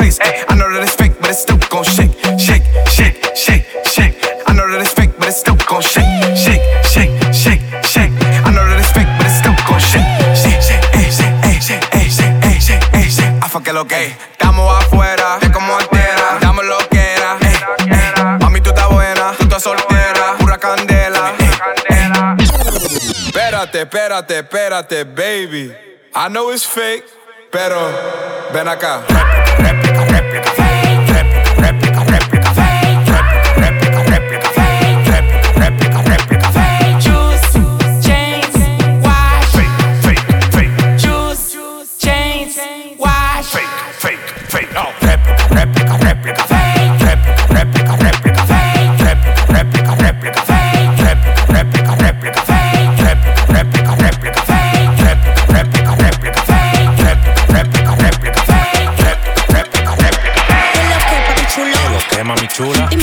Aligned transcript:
Face. 0.00 0.18
I 0.48 0.54
know 0.56 0.68
that 0.72 0.82
it's 0.82 0.94
fake, 0.96 1.14
but 1.20 1.28
it's 1.30 1.40
still 1.44 1.60
gon' 1.68 1.84
shake, 1.84 2.12
shake, 2.40 2.64
shake, 2.88 3.16
shake, 3.36 3.64
shake. 3.84 4.16
I 4.48 4.52
know 4.56 4.66
that 4.72 4.80
it's 4.80 4.94
fake, 4.96 5.12
but 5.18 5.28
it's 5.28 5.40
still 5.44 5.56
gon' 5.68 5.82
shake, 5.82 6.08
shake, 6.44 6.64
shake, 6.92 7.12
shake, 7.42 7.62
shake. 7.84 8.12
I 8.46 8.50
know 8.54 8.64
that 8.70 8.78
it's 8.80 8.92
fake, 8.96 9.10
but 9.18 9.26
it's 9.28 9.38
still 9.42 9.56
gon' 9.68 9.80
shake, 9.90 10.08
shake, 10.40 10.60
shake, 10.68 10.86
eh, 10.96 11.08
shake, 11.18 11.36
eh, 11.48 11.58
shake, 11.60 11.86
eh, 11.92 12.08
shake, 12.16 12.36
eh, 12.48 12.58
shake, 12.66 12.84
eh, 12.96 13.08
shake. 13.16 13.34
I 13.44 13.46
fuck 13.52 13.66
lo 13.72 13.84
que. 13.84 14.16
Estamos 14.32 14.66
afuera, 14.80 15.38
de 15.40 15.50
como 15.52 15.76
altera. 15.76 16.38
Dame 16.40 16.62
lo 16.64 16.78
que 16.90 17.00
era. 17.16 18.38
Mami, 18.40 18.60
tú 18.60 18.70
estás 18.70 18.88
buena, 18.88 19.32
tú 19.36 19.44
estás 19.44 19.62
soltera, 19.62 20.34
pura 20.38 20.56
candela. 20.58 21.32
Espérate, 23.26 23.82
espérate, 23.82 24.38
espérate, 24.38 25.04
baby. 25.04 25.72
I 26.14 26.28
know 26.28 26.50
it's 26.50 26.64
fake, 26.64 27.04
pero 27.50 27.90
ven 28.52 28.68
acá. 28.68 29.02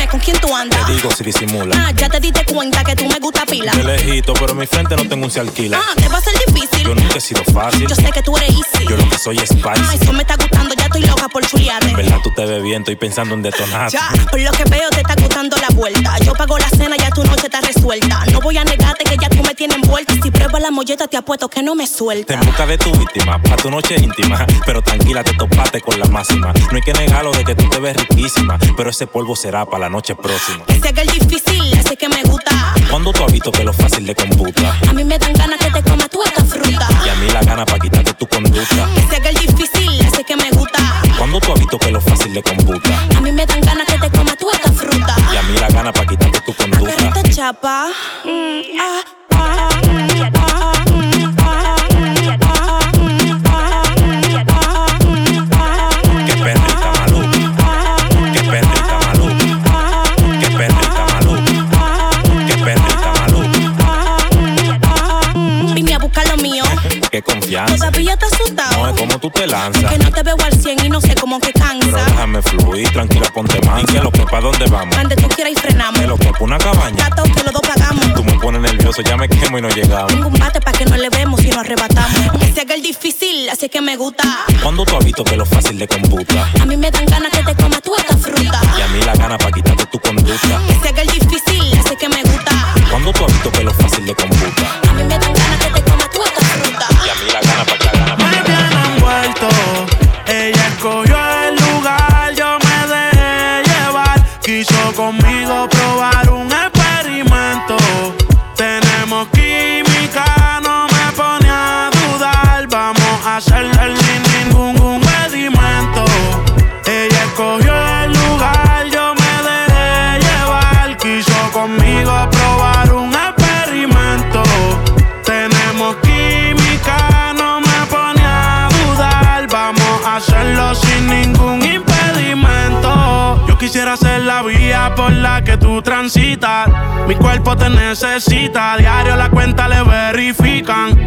Dime 0.07 0.11
con 0.11 0.19
quién 0.19 0.39
tú 0.39 0.55
andas. 0.55 0.85
te 0.85 0.93
digo 0.93 1.11
si 1.11 1.23
disimula. 1.23 1.75
Ah, 1.87 1.91
ya 1.91 2.07
te 2.09 2.19
diste 2.19 2.45
cuenta 2.45 2.83
que 2.83 2.95
tú 2.95 3.07
me 3.07 3.19
gusta 3.19 3.45
pila. 3.45 3.71
De 3.73 3.83
lejito, 3.83 4.33
pero 4.33 4.51
en 4.53 4.57
mi 4.59 4.65
frente 4.67 4.95
no 4.95 5.07
tengo 5.07 5.25
un 5.25 5.31
se 5.31 5.39
alquila. 5.41 5.79
Ah, 5.81 5.93
te 5.95 6.07
va 6.07 6.17
a 6.17 6.21
ser 6.21 6.33
difícil. 6.47 6.87
Yo 6.87 6.95
nunca 6.95 7.17
he 7.17 7.21
sido 7.21 7.43
fácil, 7.45 7.87
Yo 7.87 7.95
sé 7.95 8.09
que 8.11 8.21
tú 8.21 8.35
eres 8.37 8.49
easy. 8.51 8.87
yo 8.87 8.95
lo 8.97 9.09
que 9.09 9.17
soy 9.17 9.37
es 9.37 9.51
Ay, 9.51 9.57
spicy. 9.59 10.03
eso 10.03 10.13
me 10.13 10.21
está 10.21 10.35
gustando, 10.37 10.73
ya 10.75 10.85
estoy 10.85 11.01
loca 11.01 11.27
por 11.27 11.45
chulearte. 11.45 11.89
En 11.89 11.95
verdad 11.97 12.17
tú 12.23 12.31
te 12.35 12.45
ves 12.45 12.63
bien, 12.63 12.81
estoy 12.83 12.95
pensando 12.95 13.33
en 13.35 13.41
detonar. 13.41 13.91
Ya, 13.91 14.09
por 14.31 14.39
lo 14.39 14.51
que 14.51 14.63
veo 14.65 14.89
te 14.89 15.01
está 15.01 15.15
gustando 15.15 15.57
la 15.57 15.67
vuelta. 15.75 16.17
Yo 16.19 16.33
pago 16.33 16.57
la 16.57 16.69
cena, 16.69 16.95
ya 16.97 17.09
tu 17.09 17.23
noche 17.23 17.43
está 17.47 17.59
resuelta. 17.61 18.23
No 18.31 18.39
voy 18.39 18.57
a 18.57 18.63
negarte 18.63 19.03
que 19.03 19.17
ya 19.21 19.29
tú 19.29 19.43
me 19.43 19.53
tienes 19.55 19.77
envuelta. 19.77 20.13
Si 20.13 20.31
pruebas 20.31 20.61
la 20.61 20.71
molleta, 20.71 21.07
te 21.07 21.17
apuesto 21.17 21.49
que 21.49 21.61
no 21.61 21.75
me 21.75 21.85
Te 21.87 21.93
suelta. 21.93 22.33
en 22.35 22.39
busca 22.41 22.65
de 22.65 22.77
tu 22.77 22.91
víctima, 22.93 23.41
pa' 23.41 23.57
tu 23.57 23.69
noche 23.69 23.95
íntima. 24.01 24.45
Pero 24.65 24.81
tranquila, 24.81 25.23
te 25.23 25.33
topaste 25.33 25.81
con 25.81 25.99
la 25.99 26.05
máxima. 26.07 26.53
No 26.53 26.75
hay 26.75 26.81
que 26.81 26.93
negarlo 26.93 27.31
de 27.33 27.43
que 27.43 27.55
tú 27.55 27.67
te 27.69 27.79
ves 27.79 27.97
riquísima. 27.97 28.57
Pero 28.77 28.89
ese 28.89 29.05
polvo 29.07 29.35
será 29.35 29.65
para 29.65 29.79
la 29.85 29.89
noche 29.89 29.96
próxima. 30.01 30.63
Sé 30.81 30.93
que 30.93 31.01
es 31.01 31.13
difícil, 31.13 31.81
sé 31.83 31.97
que 31.97 32.07
me 32.07 32.21
gusta. 32.23 32.51
Cuando 32.89 33.11
tú 33.11 33.23
has 33.23 33.31
visto 33.31 33.51
que 33.51 33.63
lo 33.63 33.73
fácil 33.73 34.05
de 34.05 34.15
computa. 34.15 34.77
A 34.87 34.93
mí 34.93 35.03
me 35.03 35.17
dan 35.17 35.33
ganas 35.33 35.59
que 35.59 35.71
te 35.71 35.83
comas 35.83 36.09
tú 36.09 36.21
esta 36.23 36.43
fruta. 36.45 36.87
Y 37.05 37.09
a 37.09 37.15
mí 37.15 37.29
la 37.31 37.41
gana 37.41 37.65
pa' 37.65 37.79
quitarte 37.79 38.13
tu 38.13 38.27
conducta. 38.27 38.87
Sé 39.09 39.21
que 39.21 39.29
es 39.29 39.41
difícil, 39.41 40.09
sé 40.15 40.23
que 40.23 40.35
me 40.35 40.49
gusta. 40.51 41.01
Cuando 41.17 41.39
tú 41.39 41.53
has 41.53 41.59
visto 41.59 41.79
que 41.79 41.91
lo 41.91 42.01
fácil 42.01 42.33
de 42.33 42.43
computa. 42.43 43.07
A 43.17 43.21
mí 43.21 43.31
me 43.31 43.45
dan 43.45 43.61
ganas 43.61 43.87
que 43.87 43.97
te 43.97 44.09
comas 44.17 44.37
tú 44.37 44.47
esta 44.51 44.71
fruta. 44.71 45.15
Y 45.33 45.35
a 45.35 45.41
mí 45.43 45.57
la 45.59 45.67
gana 45.69 45.91
pa' 45.91 46.05
quitarte 46.05 46.41
tu 46.41 46.53
conducta. 46.53 46.95
Perrita 46.95 47.23
chapa. 47.23 47.87
Mm, 48.23 48.79
ah, 48.79 49.01
ah, 49.31 49.69
mm, 49.83 50.06
confianza. 67.65 67.75
Todavía 67.75 68.17
te 68.17 68.25
No 68.27 68.35
asustado. 68.35 68.87
es 68.89 68.99
como 68.99 69.19
tú 69.19 69.29
te 69.29 69.47
lanzas. 69.47 69.91
Que 69.91 69.97
no 69.97 70.11
te 70.11 70.23
veo 70.23 70.37
al 70.43 70.53
100 70.61 70.85
y 70.85 70.89
no 70.89 71.01
sé 71.01 71.15
cómo 71.15 71.39
que 71.39 71.51
Pero 71.53 71.65
cansa. 71.65 72.05
déjame 72.05 72.41
fluir, 72.41 72.89
tranquila, 72.91 73.27
ponte 73.33 73.59
man. 73.65 73.85
Que 73.85 73.99
lo 73.99 74.11
que 74.11 74.23
pa' 74.25 74.41
dónde 74.41 74.65
vamos. 74.67 74.95
Donde 74.95 75.15
tú 75.15 75.27
quieras 75.29 75.53
y 75.53 75.55
frenamos. 75.55 75.99
Que 75.99 76.07
lo 76.07 76.17
que 76.17 76.31
una 76.39 76.57
cabaña. 76.57 77.09
Gato 77.09 77.23
que 77.23 77.43
los 77.43 77.53
dos 77.53 77.61
pagamos. 77.61 78.13
Tú 78.13 78.23
me 78.23 78.33
pones 78.39 78.61
nervioso, 78.61 79.01
ya 79.01 79.17
me 79.17 79.27
quemo 79.27 79.57
y 79.57 79.61
no 79.61 79.69
llegamos. 79.69 80.07
Tengo 80.07 80.27
un 80.27 80.33
bate 80.33 80.59
para 80.61 80.77
que 80.77 80.85
no 80.85 80.97
le 80.97 81.09
vemos 81.09 81.43
y 81.43 81.49
nos 81.49 81.57
arrebatamos. 81.59 82.11
Que 82.67 82.73
es 82.75 82.83
difícil, 82.83 83.49
así 83.49 83.69
que 83.69 83.79
me 83.81 83.95
gusta. 83.95 84.23
Cuando 84.61 84.83
tú 84.83 84.97
has 84.97 85.05
visto 85.05 85.23
que 85.23 85.37
lo 85.37 85.45
fácil 85.45 85.77
de 85.79 85.87
computa. 85.87 86.49
A 86.61 86.65
mí 86.65 86.75
me 86.75 86.91
dan 86.91 87.05
ganas 87.05 87.31
que 87.31 87.43
te 87.43 87.55
comas 87.55 87.81
tú 87.81 87.93
esta 87.95 88.17
fruta. 88.17 88.59
Y 88.77 88.81
a 88.81 88.87
mí 88.87 88.99
la 89.05 89.13
gana 89.15 89.37
pa' 89.37 89.51
quitarte 89.51 89.85
tu 89.85 89.99
conducta. 89.99 90.59
Que 90.81 91.01
es 91.03 91.13
difícil, 91.13 91.79
así 91.85 91.95
que 91.95 92.09
me 92.09 92.21
gusta. 92.23 92.51
Cuando 92.89 93.11
tú 93.13 93.25
has 93.25 93.31
visto 93.33 93.51
que 93.51 93.63
lo 93.63 93.73
fácil 93.73 94.05
de 94.05 94.15
computa. 94.15 94.56
La 135.21 135.43
que 135.43 135.57
tú 135.57 135.81
transitas. 135.81 136.69
Mi 137.07 137.15
cuerpo 137.15 137.55
te 137.55 137.69
necesita. 137.69 138.77
Diario 138.77 139.15
la 139.15 139.29
cuenta 139.29 139.67
le 139.67 139.83
verifican. 139.83 141.06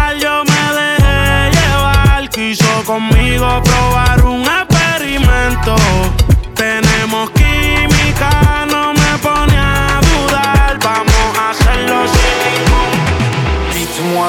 conmigo 2.91 3.47
probar 3.63 4.25
un. 4.25 4.41
Tenemos 6.55 7.31
química, 7.31 8.65
no 8.69 8.93
me 8.93 9.17
pone 9.21 9.57
a 9.57 9.99
dudar. 10.07 10.77
Vamos 10.81 11.31
a 11.37 11.53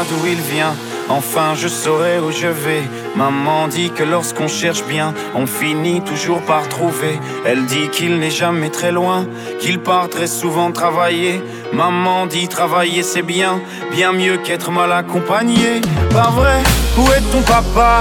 d'où 0.09 0.27
il 0.27 0.41
vient. 0.41 0.75
Enfin, 1.09 1.55
je 1.57 1.69
saurai 1.69 2.19
où 2.21 2.31
je 2.31 2.47
vais. 2.47 2.85
Maman 3.17 3.69
dit 3.69 3.91
que 3.91 4.05
lorsqu'on 4.05 4.49
cherche 4.49 4.85
bien, 4.85 5.13
on 5.35 5.47
finit 5.47 6.01
toujours 6.01 6.41
par 6.43 6.69
trouver. 6.69 7.19
Elle 7.45 7.67
dit 7.67 7.89
qu'il 7.91 8.19
n'est 8.19 8.31
jamais 8.31 8.71
très 8.71 8.93
loin, 8.93 9.27
qu'il 9.61 9.79
part 9.81 10.09
très 10.09 10.29
souvent 10.29 10.71
travailler. 10.71 11.43
Maman 11.73 12.27
dit 12.27 12.49
travailler 12.49 13.03
c'est 13.03 13.23
bien, 13.23 13.61
bien 13.91 14.13
mieux 14.13 14.37
qu'être 14.39 14.71
mal 14.71 14.93
accompagné. 14.93 15.81
Pas 16.11 16.31
vrai, 16.31 16.61
où 16.97 17.05
est 17.13 17.25
ton 17.33 17.43
papa? 17.43 18.01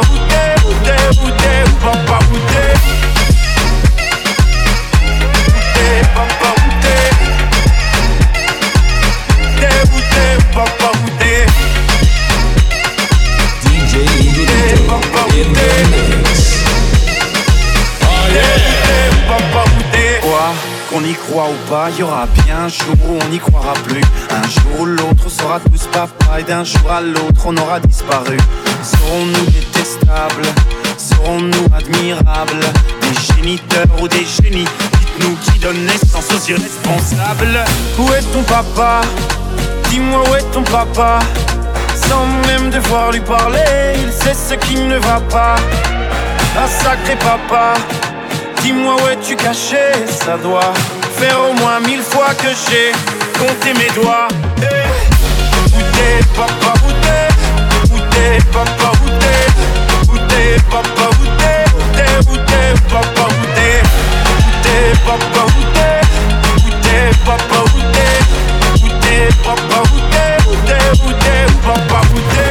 papa, 1.81 2.19
papa, 6.13 6.49
papa, 10.53 10.91
DJ 13.63 13.93
papa, 14.87 15.21
Papa, 19.27 19.63
t'es 19.91 20.19
Quoi 20.21 20.53
Qu'on 20.89 21.03
y 21.03 21.13
croit 21.13 21.49
ou 21.49 21.69
pas, 21.69 21.89
y 21.97 22.03
aura 22.03 22.25
bien 22.45 22.65
un 22.65 22.67
jour 22.67 22.95
où 23.07 23.19
on 23.23 23.29
n'y 23.29 23.39
croira 23.39 23.73
plus. 23.73 24.01
Un 24.29 24.43
jour 24.43 24.81
où 24.81 24.85
l'autre 24.85 25.29
sera 25.29 25.59
tous 25.59 25.87
papa 25.87 26.39
et 26.39 26.43
d'un 26.43 26.63
jour 26.63 26.91
à 26.91 27.01
l'autre 27.01 27.41
on 27.45 27.55
aura 27.57 27.79
disparu. 27.79 28.37
Serons-nous 28.83 29.45
détestables? 29.51 30.47
Serons-nous 31.09 31.65
admirables? 31.75 32.65
Des 33.01 33.33
géniteurs 33.35 33.87
ou 34.01 34.07
des 34.07 34.25
génies 34.25 34.67
Dites-nous 34.99 35.35
qui 35.37 35.59
donne 35.59 35.83
naissance 35.85 36.29
aux 36.29 36.49
irresponsables. 36.49 37.59
Où 37.97 38.13
est 38.13 38.21
ton 38.33 38.43
papa? 38.43 39.01
Dis-moi 39.89 40.23
où 40.29 40.35
est 40.35 40.51
ton 40.51 40.63
papa? 40.63 41.19
Sans 42.07 42.25
même 42.47 42.69
devoir 42.69 43.11
lui 43.11 43.19
parler, 43.21 43.95
il 43.95 44.11
sait 44.11 44.33
ce 44.35 44.53
qui 44.53 44.75
ne 44.75 44.97
va 44.99 45.19
pas. 45.31 45.55
Ah 46.57 46.67
sacré 46.67 47.15
papa, 47.15 47.73
dis-moi 48.61 48.95
où 49.01 49.07
es-tu 49.07 49.35
caché? 49.35 50.05
Ça 50.07 50.37
doit 50.37 50.73
faire 51.17 51.37
au 51.49 51.53
moins 51.53 51.79
mille 51.79 52.01
fois 52.01 52.33
que 52.35 52.49
j'ai 52.69 52.91
compté 53.39 53.73
mes 53.73 53.89
doigts. 54.01 54.27
Eh, 54.61 55.75
Où 55.75 55.81
t'es 55.93 56.25
papa, 56.35 56.73
Où 56.85 57.99
t'es 58.11 58.37
papa, 58.51 58.91
papa, 60.69 61.05
who 61.17 61.25
dare, 61.37 61.67
who 61.69 61.85
dare, 61.93 62.75
papa, 62.89 63.23
who 69.89 69.99
dare, 70.11 70.91
who 70.95 71.11
dare, 71.21 71.47
papa, 71.65 71.99
who 72.07 72.21
dare. 72.33 72.50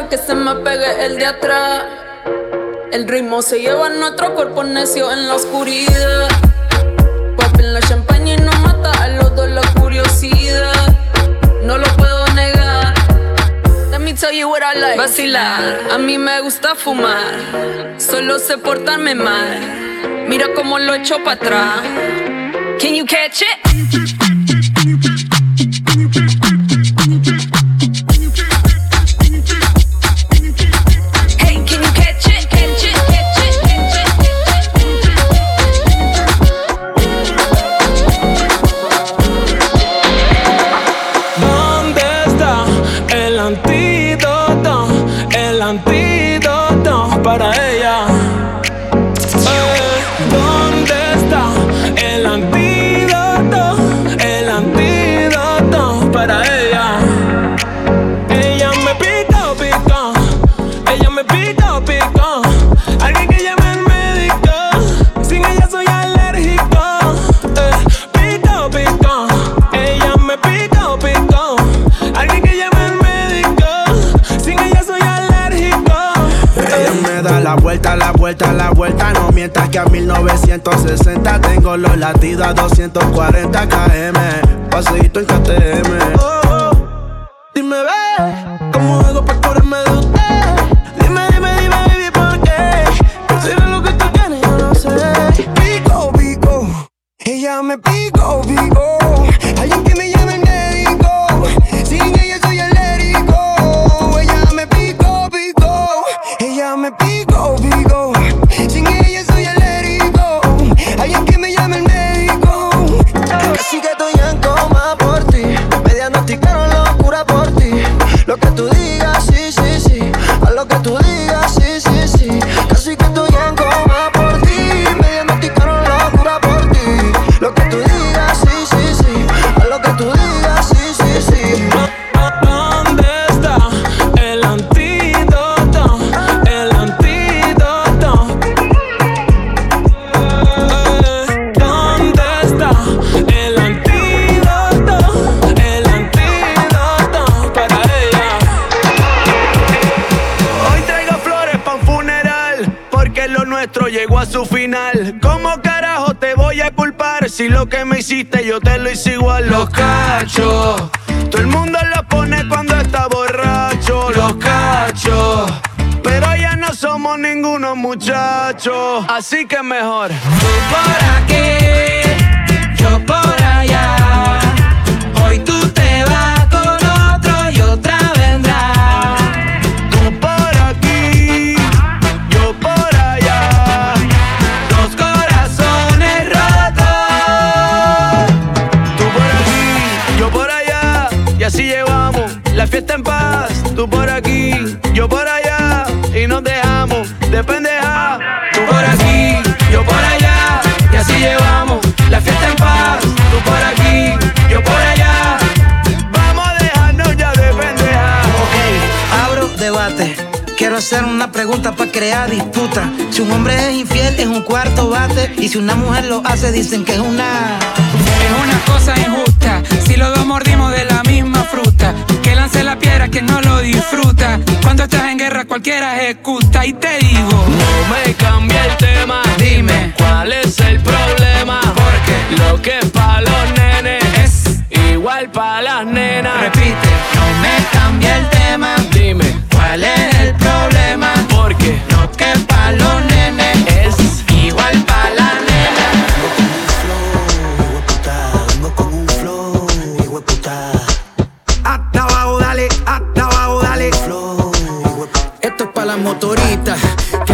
A 0.00 0.08
que 0.08 0.18
se 0.18 0.34
me 0.34 0.54
pegue 0.56 1.04
el 1.04 1.18
de 1.18 1.26
atrás. 1.26 1.84
El 2.92 3.06
ritmo 3.06 3.42
se 3.42 3.60
lleva 3.60 3.88
en 3.88 4.00
nuestro 4.00 4.34
cuerpo 4.34 4.64
necio 4.64 5.10
en 5.12 5.28
la 5.28 5.34
oscuridad. 5.34 6.28
Papi 7.36 7.60
en 7.60 7.74
la 7.74 7.80
champaña 7.80 8.34
y 8.34 8.36
no 8.38 8.52
mata 8.60 8.90
a 9.02 9.08
los 9.08 9.34
dos 9.34 9.48
la 9.48 9.62
curiosidad. 9.80 10.72
No 11.64 11.78
lo 11.78 11.86
puedo 11.96 12.26
negar. 12.34 12.94
Let 13.90 14.00
me 14.00 14.14
tell 14.14 14.32
you 14.32 14.48
what 14.48 14.62
I 14.62 14.78
like. 14.78 14.98
Vacilar, 14.98 15.90
a 15.92 15.98
mí 15.98 16.18
me 16.18 16.40
gusta 16.40 16.74
fumar. 16.74 17.98
Solo 17.98 18.38
sé 18.38 18.58
portarme 18.58 19.14
mal. 19.14 20.26
Mira 20.28 20.46
cómo 20.54 20.78
lo 20.78 20.94
echo 20.94 21.22
para 21.22 21.32
atrás. 21.32 21.80
Can 22.80 22.94
you 22.94 23.04
catch 23.04 23.42
it? 23.42 24.29
No 78.88 79.30
mientas 79.30 79.68
que 79.68 79.78
a 79.78 79.84
1960 79.84 81.40
tengo 81.42 81.76
los 81.76 81.98
latidos 81.98 82.46
a 82.46 82.54
240 82.54 83.68
km. 83.68 84.70
Paseíto 84.70 85.20
en 85.20 85.26
KTM. 85.26 86.39
Si 157.40 157.48
lo 157.48 157.66
que 157.66 157.86
me 157.86 158.00
hiciste 158.00 158.44
yo 158.44 158.60
te 158.60 158.76
lo 158.76 158.90
hice 158.90 159.14
igual? 159.14 159.48
Los 159.48 159.70
cachos, 159.70 160.90
todo 161.30 161.40
el 161.40 161.46
mundo 161.46 161.78
lo 161.94 162.06
pone 162.06 162.46
cuando 162.46 162.76
está 162.76 163.06
borracho. 163.06 164.10
Los 164.10 164.34
cachos, 164.34 165.50
pero 166.02 166.36
ya 166.36 166.54
no 166.56 166.74
somos 166.74 167.18
ningunos 167.18 167.78
muchachos, 167.78 169.06
así 169.08 169.46
que 169.46 169.62
mejor. 169.62 170.10
Tú 170.10 170.50
por 170.70 170.98
aquí, 171.16 172.76
yo 172.76 173.06
por 173.06 173.39
fiesta 192.70 192.94
en 192.94 193.02
paz. 193.02 193.50
Tú 193.74 193.88
por 193.88 194.08
aquí, 194.08 194.52
yo 194.94 195.08
por 195.08 195.26
allá, 195.26 195.84
y 196.14 196.26
nos 196.26 196.42
dejamos 196.42 197.08
de 197.30 197.42
pendeja. 197.44 198.18
Tú 198.54 198.60
por 198.66 198.84
aquí, 198.84 199.36
yo 199.72 199.84
por 199.84 200.02
allá, 200.12 200.60
y 200.92 200.96
así 200.96 201.12
llevamos 201.18 201.80
la 202.08 202.20
fiesta 202.20 202.48
en 202.48 202.56
paz. 202.56 203.00
Tú 203.02 203.38
por 203.44 203.62
aquí, 203.72 204.14
yo 204.50 204.62
por 204.62 204.80
allá, 204.92 205.38
vamos 206.12 206.48
a 206.48 206.54
dejarnos 206.62 207.16
ya 207.16 207.32
de 207.32 207.52
pendeja. 207.52 208.22
Ok, 208.42 209.26
abro 209.26 209.48
debate. 209.58 210.16
Quiero 210.56 210.76
hacer 210.76 211.04
una 211.04 211.32
pregunta 211.32 211.72
para 211.72 211.90
crear 211.90 212.30
disputa. 212.30 212.90
Si 213.10 213.22
un 213.22 213.32
hombre 213.32 213.54
es 213.54 213.74
infiel, 213.74 214.14
es 214.18 214.26
un 214.26 214.42
cuarto 214.42 214.90
bate. 214.90 215.32
Y 215.38 215.48
si 215.48 215.58
una 215.58 215.74
mujer 215.74 216.04
lo 216.04 216.22
hace, 216.24 216.52
dicen 216.52 216.84
que 216.84 216.92
es 216.92 217.00
una. 217.00 217.58
Es 218.20 218.44
una 218.44 218.58
cosa 218.66 218.94
injusta 219.00 219.62
si 219.86 219.96
los 219.96 220.14
dos 220.14 220.26
mordimos 220.26 220.70
de 220.72 220.84
la 220.84 221.02
misma 221.02 221.39
piedra 222.90 223.08
quien 223.08 223.26
no 223.26 223.40
lo 223.40 223.58
disfruta. 223.60 224.40
Cuando 224.62 224.84
estás 224.84 225.04
en 225.10 225.18
guerra 225.18 225.44
cualquiera 225.44 225.96
ejecuta 226.02 226.66
y 226.66 226.72
te 226.72 226.98
digo. 226.98 227.30
No 227.48 227.72
me 227.94 228.14
cambia 228.14 228.64
el 228.66 228.76
tema, 228.76 229.22
Dime. 229.38 229.92
cuál 229.96 230.32
es 230.32 230.58
el 230.60 230.80
problema. 230.80 231.60
Porque 231.62 232.42
Lo 232.42 232.60
que 232.60 232.78
es 232.78 232.86
pa' 232.90 233.20
los 233.20 233.52
nenes 233.58 234.02
es 234.24 234.60
igual 234.92 235.30
pa' 235.30 235.62
las 235.62 235.86
nenas. 235.86 236.40
repite, 236.40 236.88
no 237.14 237.26
me 237.42 237.54
cambia 237.72 238.16
el 238.16 238.28
tema. 238.30 238.74
Dime, 238.92 239.24
¿Cuál 239.54 239.84
es 239.84 240.19